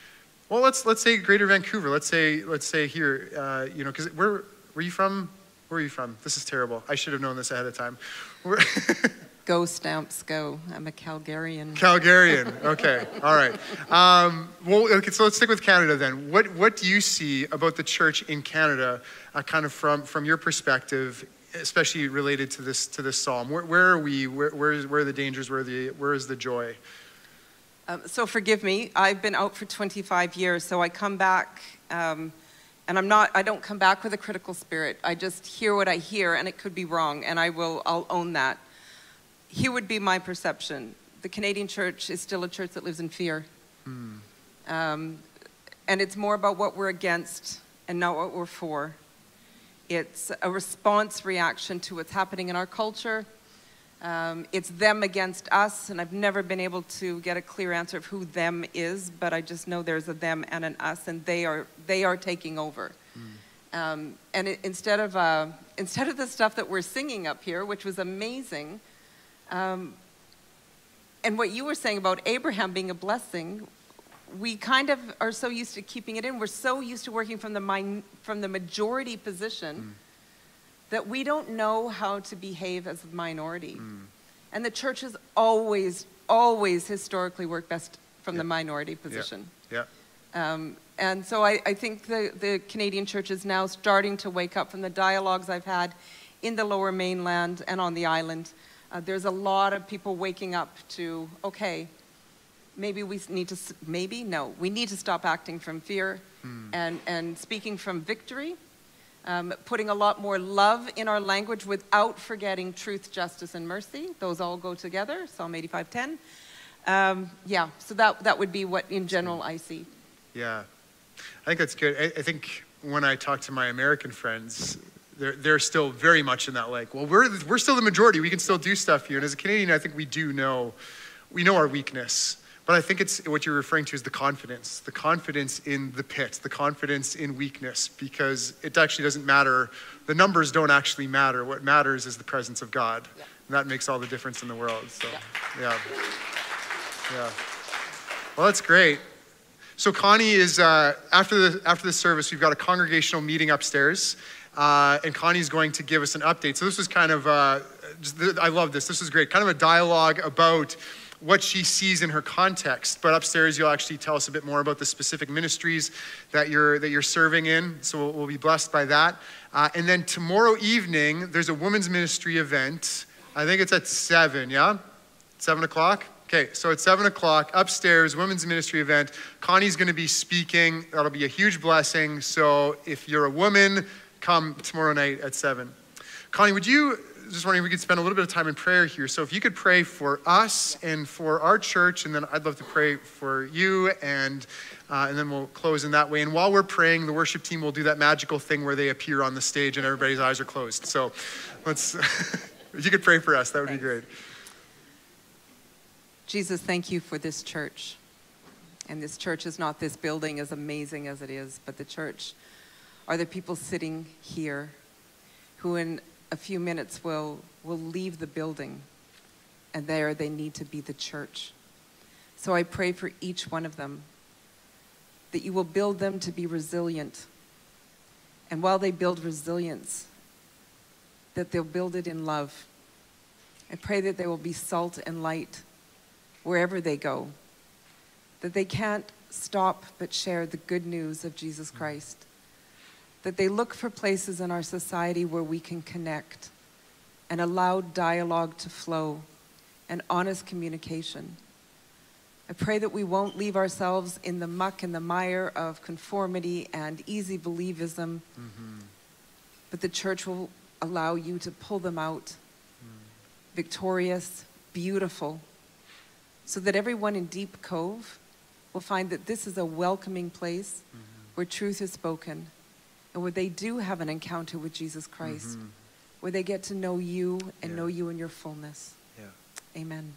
Well, 0.51 0.61
let's, 0.61 0.85
let's 0.85 1.03
say 1.03 1.17
Greater 1.17 1.47
Vancouver. 1.47 1.89
Let's 1.89 2.07
say, 2.07 2.43
let's 2.45 2.67
say 2.67 2.87
here, 2.87 3.31
uh, 3.37 3.67
you 3.75 3.85
know, 3.85 3.91
because 3.91 4.13
where, 4.13 4.45
were 4.75 4.83
you 4.83 4.91
from? 4.91 5.31
Where 5.75 5.81
are 5.81 5.83
you 5.83 5.89
from? 5.89 6.17
This 6.23 6.37
is 6.37 6.45
terrible. 6.45 6.85
I 6.89 6.95
should 6.95 7.15
have 7.15 7.21
known 7.21 7.35
this 7.35 7.51
ahead 7.51 7.67
of 7.67 7.77
time. 7.77 7.99
Go 9.45 9.65
Stamps, 9.65 10.23
go. 10.23 10.61
I'm 10.73 10.87
a 10.87 10.93
Calgarian. 10.93 11.75
Calgarian. 11.75 12.63
Okay. 12.63 13.05
All 13.25 13.35
right. 13.35 13.53
Um, 13.91 14.51
well, 14.65 14.87
okay, 14.95 15.11
so 15.11 15.25
let's 15.25 15.37
stick 15.37 15.49
with 15.49 15.63
Canada 15.63 15.97
then. 15.97 16.31
What 16.31 16.55
What 16.55 16.77
do 16.77 16.89
you 16.89 17.01
see 17.01 17.47
about 17.47 17.75
the 17.75 17.83
church 17.83 18.23
in 18.23 18.41
Canada, 18.41 19.03
uh, 19.35 19.43
kind 19.43 19.67
of 19.67 19.73
from 19.73 20.05
from 20.05 20.25
your 20.25 20.37
perspective, 20.37 21.27
especially 21.55 22.07
related 22.07 22.53
to 22.53 22.63
this 22.63 22.87
to 22.87 23.03
this 23.03 23.21
psalm? 23.21 23.51
Where, 23.51 23.65
where 23.65 23.91
are 23.91 23.99
we? 23.99 24.29
Where, 24.29 24.51
where, 24.51 24.71
is, 24.71 24.87
where 24.87 25.01
are 25.01 25.05
the 25.05 25.13
dangers? 25.13 25.51
Where 25.51 25.59
are 25.59 25.65
the 25.65 25.89
Where 25.89 26.15
is 26.15 26.29
the 26.29 26.37
joy? 26.37 26.77
Um, 27.89 28.03
so 28.07 28.27
forgive 28.27 28.63
me. 28.63 28.93
I've 28.95 29.21
been 29.21 29.35
out 29.35 29.57
for 29.57 29.65
25 29.65 30.37
years, 30.37 30.63
so 30.63 30.81
I 30.81 30.89
come 30.89 31.17
back, 31.17 31.61
um, 31.91 32.33
and 32.87 32.99
I'm 32.99 33.09
not. 33.09 33.31
I 33.35 33.43
don't 33.43 33.63
come 33.63 33.79
back 33.79 34.05
with 34.05 34.13
a 34.13 34.17
critical 34.17 34.55
spirit. 34.55 34.99
I 35.03 35.15
just 35.15 35.47
hear 35.47 35.75
what 35.75 35.89
I 35.89 35.97
hear, 35.97 36.35
and 36.35 36.47
it 36.47 36.59
could 36.59 36.75
be 36.75 36.85
wrong, 36.85 37.25
and 37.25 37.41
I 37.41 37.51
will. 37.51 37.83
I'll 37.87 38.07
own 38.11 38.35
that. 38.35 38.59
Here 39.49 39.73
would 39.73 39.89
be 39.89 39.99
my 39.99 40.19
perception. 40.19 40.95
The 41.23 41.29
Canadian 41.29 41.69
church 41.69 42.11
is 42.11 42.21
still 42.21 42.45
a 42.45 42.49
church 42.49 42.73
that 42.73 42.85
lives 42.85 43.01
in 43.01 43.09
fear, 43.09 43.47
um, 44.69 45.19
and 45.89 46.01
it's 46.01 46.17
more 46.17 46.35
about 46.35 46.59
what 46.59 46.77
we're 46.77 46.89
against 46.89 47.61
and 47.89 47.99
not 47.99 48.17
what 48.17 48.33
we're 48.33 48.47
for. 48.47 48.95
It's 49.89 50.33
a 50.43 50.51
response 50.51 51.25
reaction 51.25 51.81
to 51.81 51.97
what's 51.97 52.13
happening 52.13 52.49
in 52.49 52.57
our 52.57 52.67
culture. 52.67 53.27
Um, 54.05 54.45
it's 54.53 54.69
them 54.69 55.03
against 55.03 55.49
us, 55.51 55.89
and 55.89 55.99
I've 55.99 56.13
never 56.13 56.43
been 56.43 56.61
able 56.61 56.83
to 56.83 57.21
get 57.21 57.39
a 57.39 57.41
clear 57.41 57.73
answer 57.73 57.97
of 57.97 58.05
who 58.05 58.27
them 58.27 58.67
is, 58.75 59.09
but 59.09 59.33
I 59.33 59.41
just 59.41 59.67
know 59.67 59.81
there's 59.81 60.09
a 60.11 60.13
them 60.13 60.45
and 60.49 60.63
an 60.63 60.77
us, 60.79 61.09
and 61.09 61.25
they 61.25 61.47
are 61.47 61.67
they 61.87 62.05
are 62.05 62.19
taking 62.19 62.59
over. 62.59 62.93
Um, 63.73 64.15
and 64.35 64.47
it, 64.47 64.61
instead 64.63 65.01
of 65.01 65.17
uh, 65.17 65.47
instead 65.79 66.09
of 66.09 66.19
the 66.19 66.27
stuff 66.27 66.55
that 66.57 66.69
we're 66.69 66.83
singing 66.83 67.27
up 67.27 67.43
here, 67.43 67.65
which 67.65 67.87
was 67.87 67.99
amazing, 67.99 68.79
um, 69.51 69.95
and 71.25 71.39
what 71.39 71.51
you 71.51 71.65
were 71.65 71.75
saying 71.75 71.97
about 71.97 72.21
Abraham 72.27 72.73
being 72.73 72.91
a 72.91 72.95
blessing, 72.95 73.67
we 74.39 74.55
kind 74.55 74.91
of 74.91 74.99
are 75.19 75.33
so 75.33 75.49
used 75.49 75.75
to 75.77 75.83
keeping 75.83 76.17
it 76.17 76.27
in. 76.27 76.39
We're 76.39 76.47
so 76.47 76.81
used 76.81 77.07
to 77.07 77.11
working 77.11 77.39
from 77.39 77.55
the 77.55 77.61
min- 77.61 78.03
from 78.21 78.43
the 78.43 78.49
majority 78.49 79.17
position 79.17 79.97
that 80.95 81.09
we 81.09 81.25
don't 81.25 81.51
know 81.51 81.89
how 81.89 82.21
to 82.21 82.37
behave 82.37 82.87
as 82.87 83.03
a 83.03 83.09
minority. 83.09 83.81
And 84.53 84.65
the 84.65 84.71
church 84.71 85.01
has 85.01 85.17
always, 85.37 86.07
always 86.29 86.87
historically 86.87 87.47
worked 87.47 87.69
best 87.69 87.99
from 88.23 88.37
the 88.37 88.45
minority 88.45 88.95
position. 88.95 89.51
Yeah. 89.73 89.87
Um, 90.35 90.77
and 90.97 91.27
so 91.27 91.45
I, 91.45 91.61
I 91.67 91.75
think 91.75 92.07
the, 92.07 92.31
the 92.39 92.61
Canadian 92.69 93.07
church 93.07 93.33
is 93.33 93.45
now 93.45 93.67
starting 93.67 94.17
to 94.19 94.31
wake 94.31 94.57
up 94.57 94.71
from 94.71 94.83
the 94.83 94.91
dialogues 94.91 95.51
I've 95.51 95.65
had 95.65 95.93
in 96.43 96.55
the 96.55 96.65
lower 96.65 96.93
mainland 96.93 97.65
and 97.67 97.81
on 97.81 97.95
the 97.95 98.07
island. 98.07 98.53
Uh, 98.93 99.01
there's 99.05 99.25
a 99.25 99.31
lot 99.33 99.73
of 99.73 99.89
people 99.89 100.15
waking 100.15 100.55
up 100.55 100.71
to, 100.91 101.29
okay, 101.43 101.89
maybe 102.77 103.03
we 103.03 103.19
need 103.29 103.49
to, 103.49 103.57
maybe, 103.85 104.23
no, 104.23 104.55
we 104.61 104.71
need 104.71 104.91
to 104.91 104.97
stop 104.97 105.25
acting 105.25 105.59
from 105.59 105.81
fear 105.81 106.21
and, 106.73 107.01
and 107.09 107.37
speaking 107.37 107.77
from 107.77 108.03
victory. 108.03 108.55
Um, 109.27 109.55
putting 109.65 109.89
a 109.89 109.95
lot 109.95 110.21
more 110.21 110.39
love 110.39 110.91
in 110.97 111.09
our 111.09 111.19
language 111.19 111.65
without 111.65 112.19
forgetting 112.19 112.75
truth, 112.75 113.11
justice, 113.11 113.55
and 113.55 113.67
mercy. 113.67 114.11
Those 114.19 114.39
all 114.39 114.59
go 114.59 114.75
together, 114.75 115.27
Psalm 115.27 115.55
85:10. 115.55 116.19
Um, 116.87 117.31
yeah, 117.47 117.71
so 117.79 117.95
that, 117.95 118.23
that 118.25 118.39
would 118.39 118.53
be 118.53 118.65
what 118.67 118.85
in 118.91 119.09
general 119.09 119.43
I 119.43 119.57
see. 119.57 119.87
Yeah, 120.35 120.65
I 121.17 121.45
think 121.47 121.59
that's 121.59 121.75
good. 121.75 121.97
I, 121.99 122.19
I 122.19 122.23
think 122.23 122.65
when 122.83 123.05
I 123.05 123.17
talk 123.17 123.41
to 123.43 123.53
my 123.53 123.69
American 123.69 124.11
friends, 124.11 124.77
they're, 125.19 125.37
they're 125.37 125.59
still 125.59 125.91
very 125.91 126.23
much 126.23 126.49
in 126.49 126.55
that 126.55 126.71
like, 126.71 126.95
well, 126.95 127.07
we're, 127.07 127.29
we're 127.47 127.59
still 127.59 127.77
the 127.77 127.83
majority. 127.83 128.21
We 128.21 128.31
can 128.31 128.39
still 128.39 128.59
do 128.59 128.75
stuff 128.75 129.07
here. 129.07 129.17
And 129.19 129.25
as 129.25 129.33
a 129.33 129.37
Canadian, 129.37 129.71
I 129.71 129.79
think 129.79 129.97
we 129.97 130.05
do 130.05 130.33
know, 130.33 130.75
we 131.31 131.45
know 131.45 131.57
our 131.57 131.69
weakness. 131.69 132.37
But 132.67 132.77
I 132.77 132.81
think 132.81 133.01
it's 133.01 133.19
what 133.29 133.45
you're 133.45 133.55
referring 133.55 133.85
to 133.87 133.95
is 133.95 134.03
the 134.03 134.11
confidence, 134.11 134.81
the 134.81 134.93
confidence 134.93 135.59
in 135.61 135.93
the 135.93 136.03
pit, 136.03 136.41
the 136.43 136.49
confidence 136.49 137.15
in 137.15 137.37
weakness, 137.37 137.89
because 137.89 138.55
it 138.63 138.79
actually 138.79 139.03
doesn't 139.03 139.27
matter. 139.27 139.71
The 140.07 140.15
numbers 140.15 140.51
don't 140.51 140.71
actually 140.71 141.07
matter. 141.07 141.45
What 141.45 141.63
matters 141.63 142.07
is 142.07 142.17
the 142.17 142.25
presence 142.25 142.63
of 142.63 142.71
God. 142.71 143.07
Yeah. 143.19 143.25
And 143.49 143.55
that 143.55 143.67
makes 143.67 143.89
all 143.91 143.99
the 143.99 144.07
difference 144.07 144.41
in 144.43 144.49
the 144.49 144.55
world. 144.55 144.89
So, 144.89 145.09
Yeah. 145.61 145.61
yeah. 145.61 145.79
Yeah. 147.13 147.31
Well, 148.37 148.47
that's 148.47 148.63
great. 148.63 148.99
So 149.77 149.93
Connie 149.93 150.33
is 150.33 150.59
uh, 150.59 150.95
after 151.13 151.51
the 151.51 151.61
after 151.67 151.87
the 151.87 151.93
service, 151.93 152.31
we've 152.31 152.41
got 152.41 152.53
a 152.53 152.57
congregational 152.57 153.21
meeting 153.21 153.51
upstairs, 153.51 154.17
uh, 154.57 154.99
and 155.05 155.15
Connie's 155.15 155.49
going 155.49 155.73
to 155.73 155.83
give 155.83 156.01
us 156.01 156.15
an 156.15 156.23
update. 156.23 156.57
So 156.57 156.65
this 156.65 156.79
was 156.79 156.89
kind 156.89 157.13
of 157.13 157.27
uh, 157.27 157.61
just, 158.01 158.39
I 158.39 158.49
love 158.49 158.73
this. 158.73 158.87
This 158.87 159.03
is 159.03 159.11
great. 159.11 159.31
Kind 159.31 159.43
of 159.43 159.49
a 159.49 159.59
dialogue 159.59 160.21
about 160.21 160.77
what 161.25 161.43
she 161.43 161.65
sees 161.65 162.03
in 162.03 162.11
her 162.11 162.21
context. 162.21 163.01
But 163.01 163.15
upstairs, 163.15 163.59
you'll 163.59 163.71
actually 163.71 163.97
tell 163.97 164.15
us 164.15 164.29
a 164.29 164.31
bit 164.31 164.45
more 164.45 164.61
about 164.61 164.79
the 164.79 164.85
specific 164.85 165.31
ministries 165.31 165.91
that 166.33 166.51
you're 166.51 166.79
that 166.79 166.91
you're 166.91 167.03
serving 167.03 167.47
in. 167.47 167.79
So 167.81 167.99
we'll, 167.99 168.13
we'll 168.13 168.27
be 168.27 168.37
blessed 168.37 168.71
by 168.71 168.85
that. 168.87 169.17
Uh, 169.53 169.71
and 169.75 169.89
then 169.89 170.05
tomorrow 170.05 170.57
evening, 170.61 171.31
there's 171.31 171.49
a 171.49 171.55
women's 171.55 171.89
ministry 171.89 172.37
event. 172.37 173.07
I 173.35 173.47
think 173.47 173.61
it's 173.61 173.73
at 173.73 173.87
seven. 173.87 174.51
Yeah, 174.51 174.79
seven 175.39 175.65
o'clock. 175.65 176.05
Okay, 176.27 176.49
so 176.53 176.73
at 176.73 176.81
7 176.81 177.05
o'clock 177.05 177.51
upstairs, 177.53 178.17
women's 178.17 178.47
ministry 178.47 178.81
event. 178.81 179.13
Connie's 179.41 179.77
going 179.77 179.89
to 179.89 179.95
be 179.95 180.07
speaking. 180.07 180.85
That'll 180.91 181.11
be 181.11 181.27
a 181.27 181.29
huge 181.29 181.61
blessing. 181.61 182.23
So 182.23 182.79
if 182.87 183.09
you're 183.09 183.27
a 183.27 183.31
woman, 183.31 183.87
come 184.21 184.57
tomorrow 184.63 184.95
night 184.95 185.21
at 185.21 185.35
7. 185.35 185.71
Connie, 186.31 186.53
would 186.53 186.67
you, 186.67 186.99
just 187.31 187.45
wondering 187.45 187.63
if 187.63 187.65
we 187.65 187.71
could 187.71 187.81
spend 187.81 187.99
a 187.99 188.03
little 188.03 188.17
bit 188.17 188.23
of 188.23 188.29
time 188.29 188.49
in 188.49 188.55
prayer 188.55 188.87
here. 188.87 189.09
So 189.09 189.23
if 189.23 189.33
you 189.33 189.41
could 189.41 189.55
pray 189.55 189.83
for 189.83 190.21
us 190.27 190.77
and 190.83 191.09
for 191.09 191.41
our 191.41 191.59
church, 191.59 192.07
and 192.07 192.15
then 192.15 192.25
I'd 192.33 192.45
love 192.45 192.57
to 192.57 192.65
pray 192.65 192.97
for 192.97 193.47
you, 193.47 193.91
and, 194.03 194.47
uh, 194.91 195.07
and 195.09 195.19
then 195.19 195.31
we'll 195.31 195.47
close 195.49 195.85
in 195.85 195.91
that 195.93 196.11
way. 196.11 196.23
And 196.23 196.33
while 196.33 196.53
we're 196.53 196.63
praying, 196.63 197.07
the 197.07 197.13
worship 197.13 197.43
team 197.43 197.61
will 197.61 197.73
do 197.73 197.85
that 197.85 197.99
magical 197.99 198.39
thing 198.39 198.65
where 198.65 198.77
they 198.77 198.91
appear 198.91 199.23
on 199.23 199.35
the 199.35 199.41
stage 199.41 199.77
and 199.77 199.87
everybody's 199.87 200.21
eyes 200.21 200.41
are 200.41 200.45
closed. 200.45 200.87
So 200.87 201.13
let's, 201.65 201.95
if 202.75 202.85
you 202.85 202.91
could 202.91 203.03
pray 203.03 203.19
for 203.19 203.37
us, 203.37 203.51
that 203.53 203.61
would 203.61 203.71
be 203.71 203.79
great. 203.79 204.05
Jesus, 206.27 206.61
thank 206.61 206.91
you 206.91 207.01
for 207.01 207.19
this 207.19 207.43
church. 207.43 207.97
And 208.89 209.03
this 209.03 209.17
church 209.17 209.47
is 209.47 209.59
not 209.59 209.81
this 209.81 209.97
building, 209.97 210.41
as 210.41 210.53
amazing 210.53 211.09
as 211.09 211.23
it 211.23 211.31
is, 211.31 211.61
but 211.65 211.77
the 211.77 211.85
church 211.85 212.35
are 213.09 213.17
the 213.17 213.27
people 213.27 213.57
sitting 213.57 214.07
here 214.21 214.71
who, 215.59 215.77
in 215.77 216.01
a 216.35 216.37
few 216.37 216.59
minutes, 216.59 217.05
will, 217.05 217.39
will 217.63 217.79
leave 217.79 218.19
the 218.19 218.27
building. 218.27 218.83
And 219.73 219.87
there 219.87 220.15
they 220.15 220.29
need 220.29 220.55
to 220.55 220.65
be 220.65 220.81
the 220.81 220.93
church. 220.93 221.53
So 222.37 222.55
I 222.55 222.65
pray 222.65 222.91
for 222.91 223.13
each 223.21 223.51
one 223.53 223.65
of 223.65 223.77
them 223.77 224.03
that 225.31 225.45
you 225.45 225.53
will 225.53 225.65
build 225.65 226.01
them 226.01 226.19
to 226.21 226.33
be 226.33 226.47
resilient. 226.47 227.27
And 228.51 228.63
while 228.63 228.81
they 228.81 228.91
build 228.91 229.21
resilience, 229.21 230.07
that 231.35 231.53
they'll 231.53 231.63
build 231.63 231.95
it 231.95 232.09
in 232.09 232.27
love. 232.27 232.67
I 233.71 233.77
pray 233.77 234.01
that 234.03 234.17
they 234.17 234.27
will 234.27 234.37
be 234.37 234.53
salt 234.53 234.99
and 235.07 235.23
light 235.23 235.63
wherever 236.43 236.81
they 236.81 236.97
go, 236.97 237.29
that 238.41 238.55
they 238.55 238.65
can't 238.65 239.11
stop 239.31 239.85
but 239.99 240.13
share 240.13 240.47
the 240.47 240.57
good 240.57 240.85
news 240.85 241.25
of 241.25 241.37
Jesus 241.37 241.71
Christ, 241.71 242.25
that 243.25 243.39
they 243.39 243.49
look 243.49 243.75
for 243.75 243.91
places 243.91 244.41
in 244.41 244.51
our 244.51 244.63
society 244.63 245.25
where 245.25 245.43
we 245.43 245.59
can 245.59 245.83
connect 245.83 246.51
and 247.29 247.41
allow 247.41 247.81
dialogue 247.81 248.57
to 248.59 248.71
flow 248.71 249.23
and 249.89 250.03
honest 250.09 250.47
communication. 250.47 251.37
I 252.49 252.53
pray 252.53 252.79
that 252.79 252.93
we 252.93 253.03
won't 253.03 253.39
leave 253.39 253.57
ourselves 253.57 254.21
in 254.23 254.41
the 254.41 254.47
muck 254.47 254.83
and 254.83 254.95
the 254.95 255.01
mire 255.01 255.51
of 255.57 255.81
conformity 255.83 256.69
and 256.75 257.03
easy 257.07 257.39
believism, 257.39 258.21
mm-hmm. 258.39 258.81
but 259.71 259.81
the 259.81 259.89
church 259.89 260.27
will 260.27 260.51
allow 260.83 261.15
you 261.15 261.39
to 261.39 261.51
pull 261.51 261.79
them 261.79 261.99
out 261.99 262.27
mm. 262.27 262.89
victorious, 263.55 264.45
beautiful, 264.75 265.41
so 266.45 266.61
that 266.61 266.77
everyone 266.77 267.17
in 267.17 267.25
Deep 267.25 267.63
Cove 267.63 268.19
will 268.75 268.83
find 268.83 269.09
that 269.09 269.25
this 269.25 269.47
is 269.47 269.57
a 269.57 269.65
welcoming 269.65 270.29
place 270.29 270.83
mm-hmm. 270.91 271.01
where 271.35 271.47
truth 271.47 271.81
is 271.81 271.91
spoken 271.91 272.49
and 273.15 273.23
where 273.23 273.33
they 273.33 273.49
do 273.49 273.79
have 273.79 274.01
an 274.01 274.09
encounter 274.09 274.59
with 274.59 274.75
Jesus 274.75 275.07
Christ, 275.07 275.57
Mhm. 275.59 275.69
where 276.21 276.33
they 276.33 276.43
get 276.43 276.65
to 276.65 276.75
know 276.75 276.99
you 276.99 277.39
and 277.63 277.71
Yeah. 277.71 277.77
know 277.77 277.87
you 277.87 278.09
in 278.09 278.19
your 278.19 278.29
fullness. 278.29 278.95
Yeah. 279.19 279.31
Amen. 279.77 280.17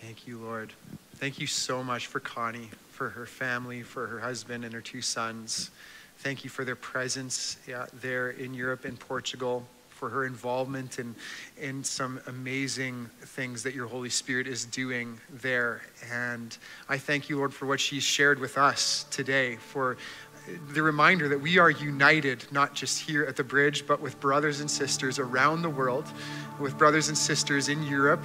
Thank 0.00 0.26
you, 0.26 0.38
Lord. 0.38 0.72
Thank 1.16 1.38
you 1.38 1.46
so 1.46 1.84
much 1.84 2.06
for 2.06 2.20
Connie, 2.20 2.70
for 2.90 3.10
her 3.10 3.26
family, 3.26 3.82
for 3.82 4.06
her 4.08 4.20
husband 4.20 4.64
and 4.64 4.74
her 4.74 4.80
two 4.80 5.02
sons. 5.02 5.70
Thank 6.18 6.44
you 6.44 6.50
for 6.50 6.64
their 6.64 6.76
presence 6.76 7.56
yeah, 7.66 7.86
there 8.00 8.30
in 8.30 8.54
Europe 8.54 8.84
and 8.84 8.98
Portugal, 8.98 9.66
for 9.90 10.08
her 10.08 10.24
involvement 10.24 10.98
in, 10.98 11.14
in 11.58 11.84
some 11.84 12.20
amazing 12.26 13.10
things 13.20 13.62
that 13.62 13.74
your 13.74 13.86
Holy 13.86 14.08
Spirit 14.08 14.46
is 14.46 14.64
doing 14.64 15.20
there. 15.28 15.82
And 16.10 16.56
I 16.88 16.96
thank 16.96 17.28
you, 17.28 17.36
Lord, 17.36 17.52
for 17.52 17.66
what 17.66 17.80
she's 17.80 18.02
shared 18.02 18.38
with 18.38 18.56
us 18.56 19.04
today, 19.10 19.56
for 19.56 19.98
the 20.72 20.82
reminder 20.82 21.28
that 21.28 21.40
we 21.40 21.58
are 21.58 21.70
united, 21.70 22.44
not 22.50 22.74
just 22.74 23.00
here 23.00 23.24
at 23.24 23.36
the 23.36 23.44
bridge, 23.44 23.86
but 23.86 24.00
with 24.00 24.18
brothers 24.20 24.60
and 24.60 24.70
sisters 24.70 25.18
around 25.18 25.62
the 25.62 25.70
world, 25.70 26.06
with 26.58 26.76
brothers 26.76 27.08
and 27.08 27.16
sisters 27.16 27.68
in 27.68 27.82
Europe 27.82 28.24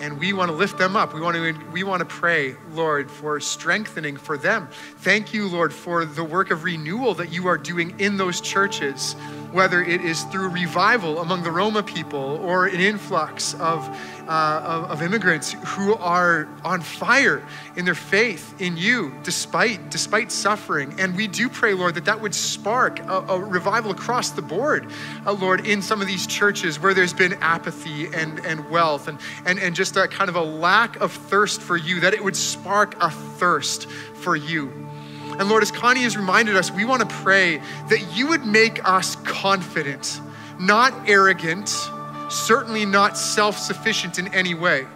and 0.00 0.18
we 0.18 0.32
want 0.32 0.50
to 0.50 0.56
lift 0.56 0.78
them 0.78 0.96
up. 0.96 1.14
We 1.14 1.20
want 1.20 1.36
to 1.36 1.54
we 1.70 1.84
want 1.84 2.00
to 2.00 2.06
pray, 2.06 2.56
Lord, 2.72 3.10
for 3.10 3.38
strengthening 3.40 4.16
for 4.16 4.36
them. 4.36 4.68
Thank 4.98 5.32
you, 5.32 5.48
Lord, 5.48 5.72
for 5.72 6.04
the 6.04 6.24
work 6.24 6.50
of 6.50 6.64
renewal 6.64 7.14
that 7.14 7.32
you 7.32 7.46
are 7.46 7.58
doing 7.58 7.98
in 8.00 8.16
those 8.16 8.40
churches, 8.40 9.14
whether 9.54 9.80
it 9.82 10.00
is 10.00 10.24
through 10.24 10.48
revival 10.48 11.20
among 11.20 11.44
the 11.44 11.50
Roma 11.50 11.82
people 11.82 12.40
or 12.42 12.66
an 12.66 12.80
influx 12.80 13.54
of 13.54 13.88
uh, 14.26 14.60
of, 14.64 14.90
of 14.90 15.02
immigrants 15.02 15.52
who 15.66 15.94
are 15.94 16.48
on 16.64 16.80
fire 16.80 17.42
in 17.76 17.84
their 17.84 17.94
faith 17.94 18.58
in 18.58 18.76
you, 18.76 19.14
despite 19.22 19.90
despite 19.90 20.32
suffering. 20.32 20.98
And 20.98 21.14
we 21.14 21.28
do 21.28 21.48
pray, 21.48 21.74
Lord, 21.74 21.94
that 21.94 22.06
that 22.06 22.20
would 22.20 22.34
spark 22.34 22.98
a, 23.00 23.18
a 23.28 23.38
revival 23.38 23.90
across 23.90 24.30
the 24.30 24.42
board, 24.42 24.90
uh, 25.26 25.32
Lord, 25.32 25.66
in 25.66 25.82
some 25.82 26.00
of 26.00 26.08
these 26.08 26.26
churches 26.26 26.80
where 26.80 26.94
there's 26.94 27.12
been 27.12 27.34
apathy 27.34 28.06
and 28.06 28.44
and 28.44 28.68
wealth 28.70 29.08
and 29.08 29.18
and 29.46 29.58
and 29.58 29.76
just 29.76 29.96
a 29.96 30.08
kind 30.08 30.28
of 30.28 30.36
a 30.36 30.42
lack 30.42 30.96
of 30.96 31.12
thirst 31.12 31.60
for 31.60 31.76
you. 31.76 32.00
That 32.00 32.14
it 32.14 32.24
would 32.24 32.36
spark 32.36 32.96
a 33.00 33.10
thirst 33.10 33.86
for 33.86 34.34
you. 34.34 34.84
And 35.38 35.48
Lord, 35.48 35.62
as 35.62 35.70
Connie 35.70 36.02
has 36.02 36.16
reminded 36.16 36.56
us, 36.56 36.70
we 36.70 36.84
want 36.84 37.08
to 37.08 37.16
pray 37.16 37.58
that 37.88 38.16
you 38.16 38.28
would 38.28 38.46
make 38.46 38.86
us 38.88 39.16
confident, 39.16 40.20
not 40.58 41.08
arrogant, 41.08 41.68
certainly 42.28 42.86
not 42.86 43.16
self 43.18 43.58
sufficient 43.58 44.18
in 44.18 44.32
any 44.34 44.54
way. 44.54 44.86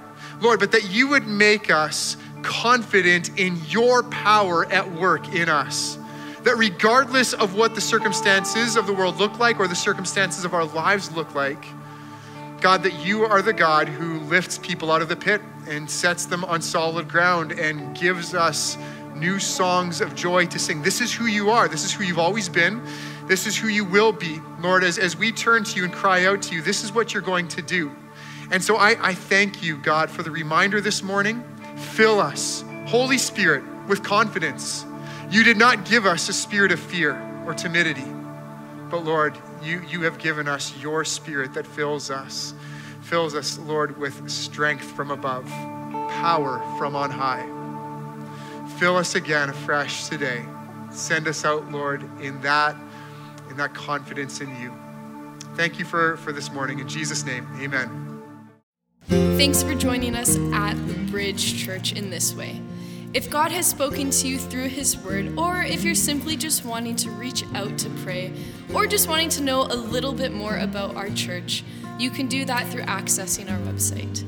Lord, 0.41 0.61
but 0.61 0.73
that 0.73 0.91
you 0.91 1.09
would 1.09 1.27
make 1.27 1.71
us 1.71 2.17
confident 2.43 3.39
in 3.39 3.61
your 3.67 4.05
power 4.05 4.65
at 4.73 4.93
work 4.93 5.35
in 5.35 5.49
us. 5.49 5.99
That 6.45 6.57
regardless 6.57 7.33
of 7.33 7.55
what 7.55 7.75
the 7.75 7.81
circumstances 7.81 8.77
of 8.77 8.87
the 8.87 8.93
world 8.93 9.17
look 9.17 9.39
like 9.39 9.59
or 9.59 9.67
the 9.67 9.75
circumstances 9.75 10.45
of 10.45 10.55
our 10.55 10.65
lives 10.65 11.11
look 11.13 11.35
like, 11.35 11.65
God, 12.61 12.83
that 12.85 13.05
you 13.05 13.25
are 13.25 13.43
the 13.43 13.53
God 13.53 13.89
who 13.89 14.21
lifts 14.21 14.59
people 14.59 14.91
out 14.91 15.03
of 15.03 15.09
the 15.09 15.17
pit 15.17 15.41
and 15.69 15.89
sets 15.89 16.27
them 16.27 16.45
on 16.45 16.63
solid 16.63 17.09
ground 17.09 17.53
and 17.53 17.97
gives 17.97 18.35
us 18.35 18.77
new 19.19 19.39
songs 19.39 20.01
of 20.01 20.15
joy 20.15 20.47
to 20.47 20.59
sing. 20.59 20.83
This 20.83 21.01
is 21.01 21.13
who 21.13 21.27
you 21.27 21.51
are. 21.51 21.69
This 21.69 21.85
is 21.85 21.93
who 21.93 22.05
you've 22.05 22.19
always 22.19 22.49
been. 22.49 22.83
This 23.27 23.47
is 23.47 23.57
who 23.57 23.69
you 23.69 23.85
will 23.85 24.13
be. 24.13 24.41
Lord, 24.61 24.85
as, 24.85 24.99
as 24.99 25.17
we 25.17 25.33
turn 25.33 25.65
to 25.65 25.77
you 25.77 25.85
and 25.85 25.93
cry 25.93 26.25
out 26.25 26.43
to 26.43 26.55
you, 26.55 26.63
this 26.63 26.83
is 26.83 26.93
what 26.93 27.13
you're 27.13 27.23
going 27.23 27.49
to 27.49 27.63
do. 27.63 27.93
And 28.51 28.63
so 28.63 28.77
I, 28.77 28.97
I 29.01 29.15
thank 29.15 29.63
you, 29.63 29.77
God, 29.79 30.11
for 30.11 30.23
the 30.23 30.31
reminder 30.31 30.81
this 30.81 31.03
morning. 31.03 31.45
Fill 31.77 32.21
us, 32.21 32.65
Holy 32.87 33.19
Spirit, 33.19 33.63
with 33.87 34.03
confidence. 34.03 34.87
You 35.31 35.45
did 35.45 35.59
not 35.59 35.85
give 35.85 36.07
us 36.07 36.29
a 36.29 36.33
spirit 36.33 36.73
of 36.73 36.81
fear 36.81 37.21
or 37.45 37.53
timidity, 37.53 38.07
but 38.91 39.05
Lord, 39.05 39.37
you, 39.63 39.83
you 39.89 40.03
have 40.03 40.19
given 40.19 40.49
us 40.49 40.75
your 40.79 41.05
spirit 41.05 41.53
that 41.55 41.67
fills 41.67 42.11
us, 42.11 42.55
fills 43.03 43.35
us, 43.35 43.59
Lord, 43.59 43.99
with 43.99 44.31
strength 44.31 44.85
from 44.85 45.11
above, 45.11 45.47
power 45.47 46.63
from 46.79 46.97
on 46.97 47.11
high. 47.11 47.58
Fill 48.79 48.97
us 48.97 49.17
again 49.17 49.51
afresh 49.51 50.07
today. 50.07 50.45
Send 50.93 51.27
us 51.27 51.45
out, 51.45 51.69
Lord, 51.73 52.01
in 52.21 52.41
that, 52.43 52.77
in 53.51 53.57
that 53.57 53.75
confidence 53.75 54.41
in 54.41 54.49
you. 54.61 54.73
Thank 55.57 55.81
you 55.81 55.85
for, 55.85 56.17
for 56.19 56.31
this 56.31 56.53
morning. 56.53 56.79
In 56.79 56.87
Jesus' 56.87 57.25
name, 57.25 57.45
amen. 57.59 58.23
Thanks 59.09 59.65
for 59.65 59.75
joining 59.75 60.15
us 60.15 60.37
at 60.53 60.75
the 60.87 60.95
Bridge 61.11 61.65
Church 61.65 61.93
in 61.93 62.09
this 62.09 62.37
way. 62.37 62.63
If 63.15 63.29
God 63.29 63.51
has 63.51 63.67
spoken 63.67 64.11
to 64.11 64.29
you 64.29 64.39
through 64.39 64.69
His 64.69 64.97
Word, 64.97 65.37
or 65.37 65.63
if 65.63 65.83
you're 65.83 65.97
simply 65.97 66.37
just 66.37 66.65
wanting 66.65 66.95
to 66.97 67.11
reach 67.11 67.43
out 67.55 67.77
to 67.79 67.91
pray, 68.05 68.33
or 68.73 68.87
just 68.87 69.09
wanting 69.09 69.31
to 69.31 69.43
know 69.43 69.63
a 69.63 69.75
little 69.75 70.13
bit 70.13 70.31
more 70.31 70.57
about 70.59 70.95
our 70.95 71.11
church, 71.11 71.65
you 71.99 72.11
can 72.11 72.29
do 72.29 72.45
that 72.45 72.69
through 72.69 72.83
accessing 72.83 73.51
our 73.51 73.59
website. 73.73 74.25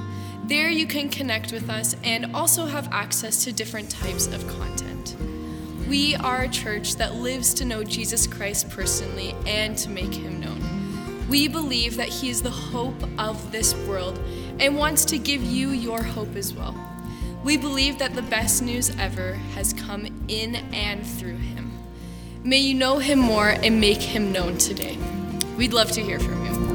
There 0.50 0.68
you 0.68 0.84
can 0.84 1.08
connect 1.08 1.52
with 1.52 1.70
us 1.70 1.94
and 2.02 2.34
also 2.34 2.66
have 2.66 2.88
access 2.90 3.44
to 3.44 3.52
different 3.52 3.88
types 3.88 4.26
of 4.26 4.44
content. 4.48 5.14
We 5.88 6.16
are 6.16 6.42
a 6.42 6.48
church 6.48 6.96
that 6.96 7.14
lives 7.14 7.54
to 7.54 7.64
know 7.64 7.84
Jesus 7.84 8.26
Christ 8.26 8.68
personally 8.68 9.32
and 9.46 9.78
to 9.78 9.88
make 9.88 10.12
Him 10.12 10.40
known. 10.40 11.28
We 11.28 11.46
believe 11.46 11.96
that 11.98 12.08
He 12.08 12.30
is 12.30 12.42
the 12.42 12.50
hope 12.50 13.00
of 13.16 13.52
this 13.52 13.76
world 13.86 14.18
and 14.58 14.76
wants 14.76 15.04
to 15.04 15.18
give 15.18 15.40
you 15.40 15.70
your 15.70 16.02
hope 16.02 16.34
as 16.34 16.52
well. 16.52 16.74
We 17.44 17.56
believe 17.56 18.00
that 18.00 18.16
the 18.16 18.22
best 18.22 18.60
news 18.60 18.90
ever 18.98 19.34
has 19.54 19.72
come 19.72 20.04
in 20.26 20.56
and 20.74 21.06
through 21.06 21.36
Him. 21.36 21.70
May 22.42 22.58
you 22.58 22.74
know 22.74 22.98
Him 22.98 23.20
more 23.20 23.50
and 23.50 23.80
make 23.80 24.02
Him 24.02 24.32
known 24.32 24.58
today. 24.58 24.98
We'd 25.56 25.72
love 25.72 25.92
to 25.92 26.02
hear 26.02 26.18
from 26.18 26.44
you. 26.44 26.69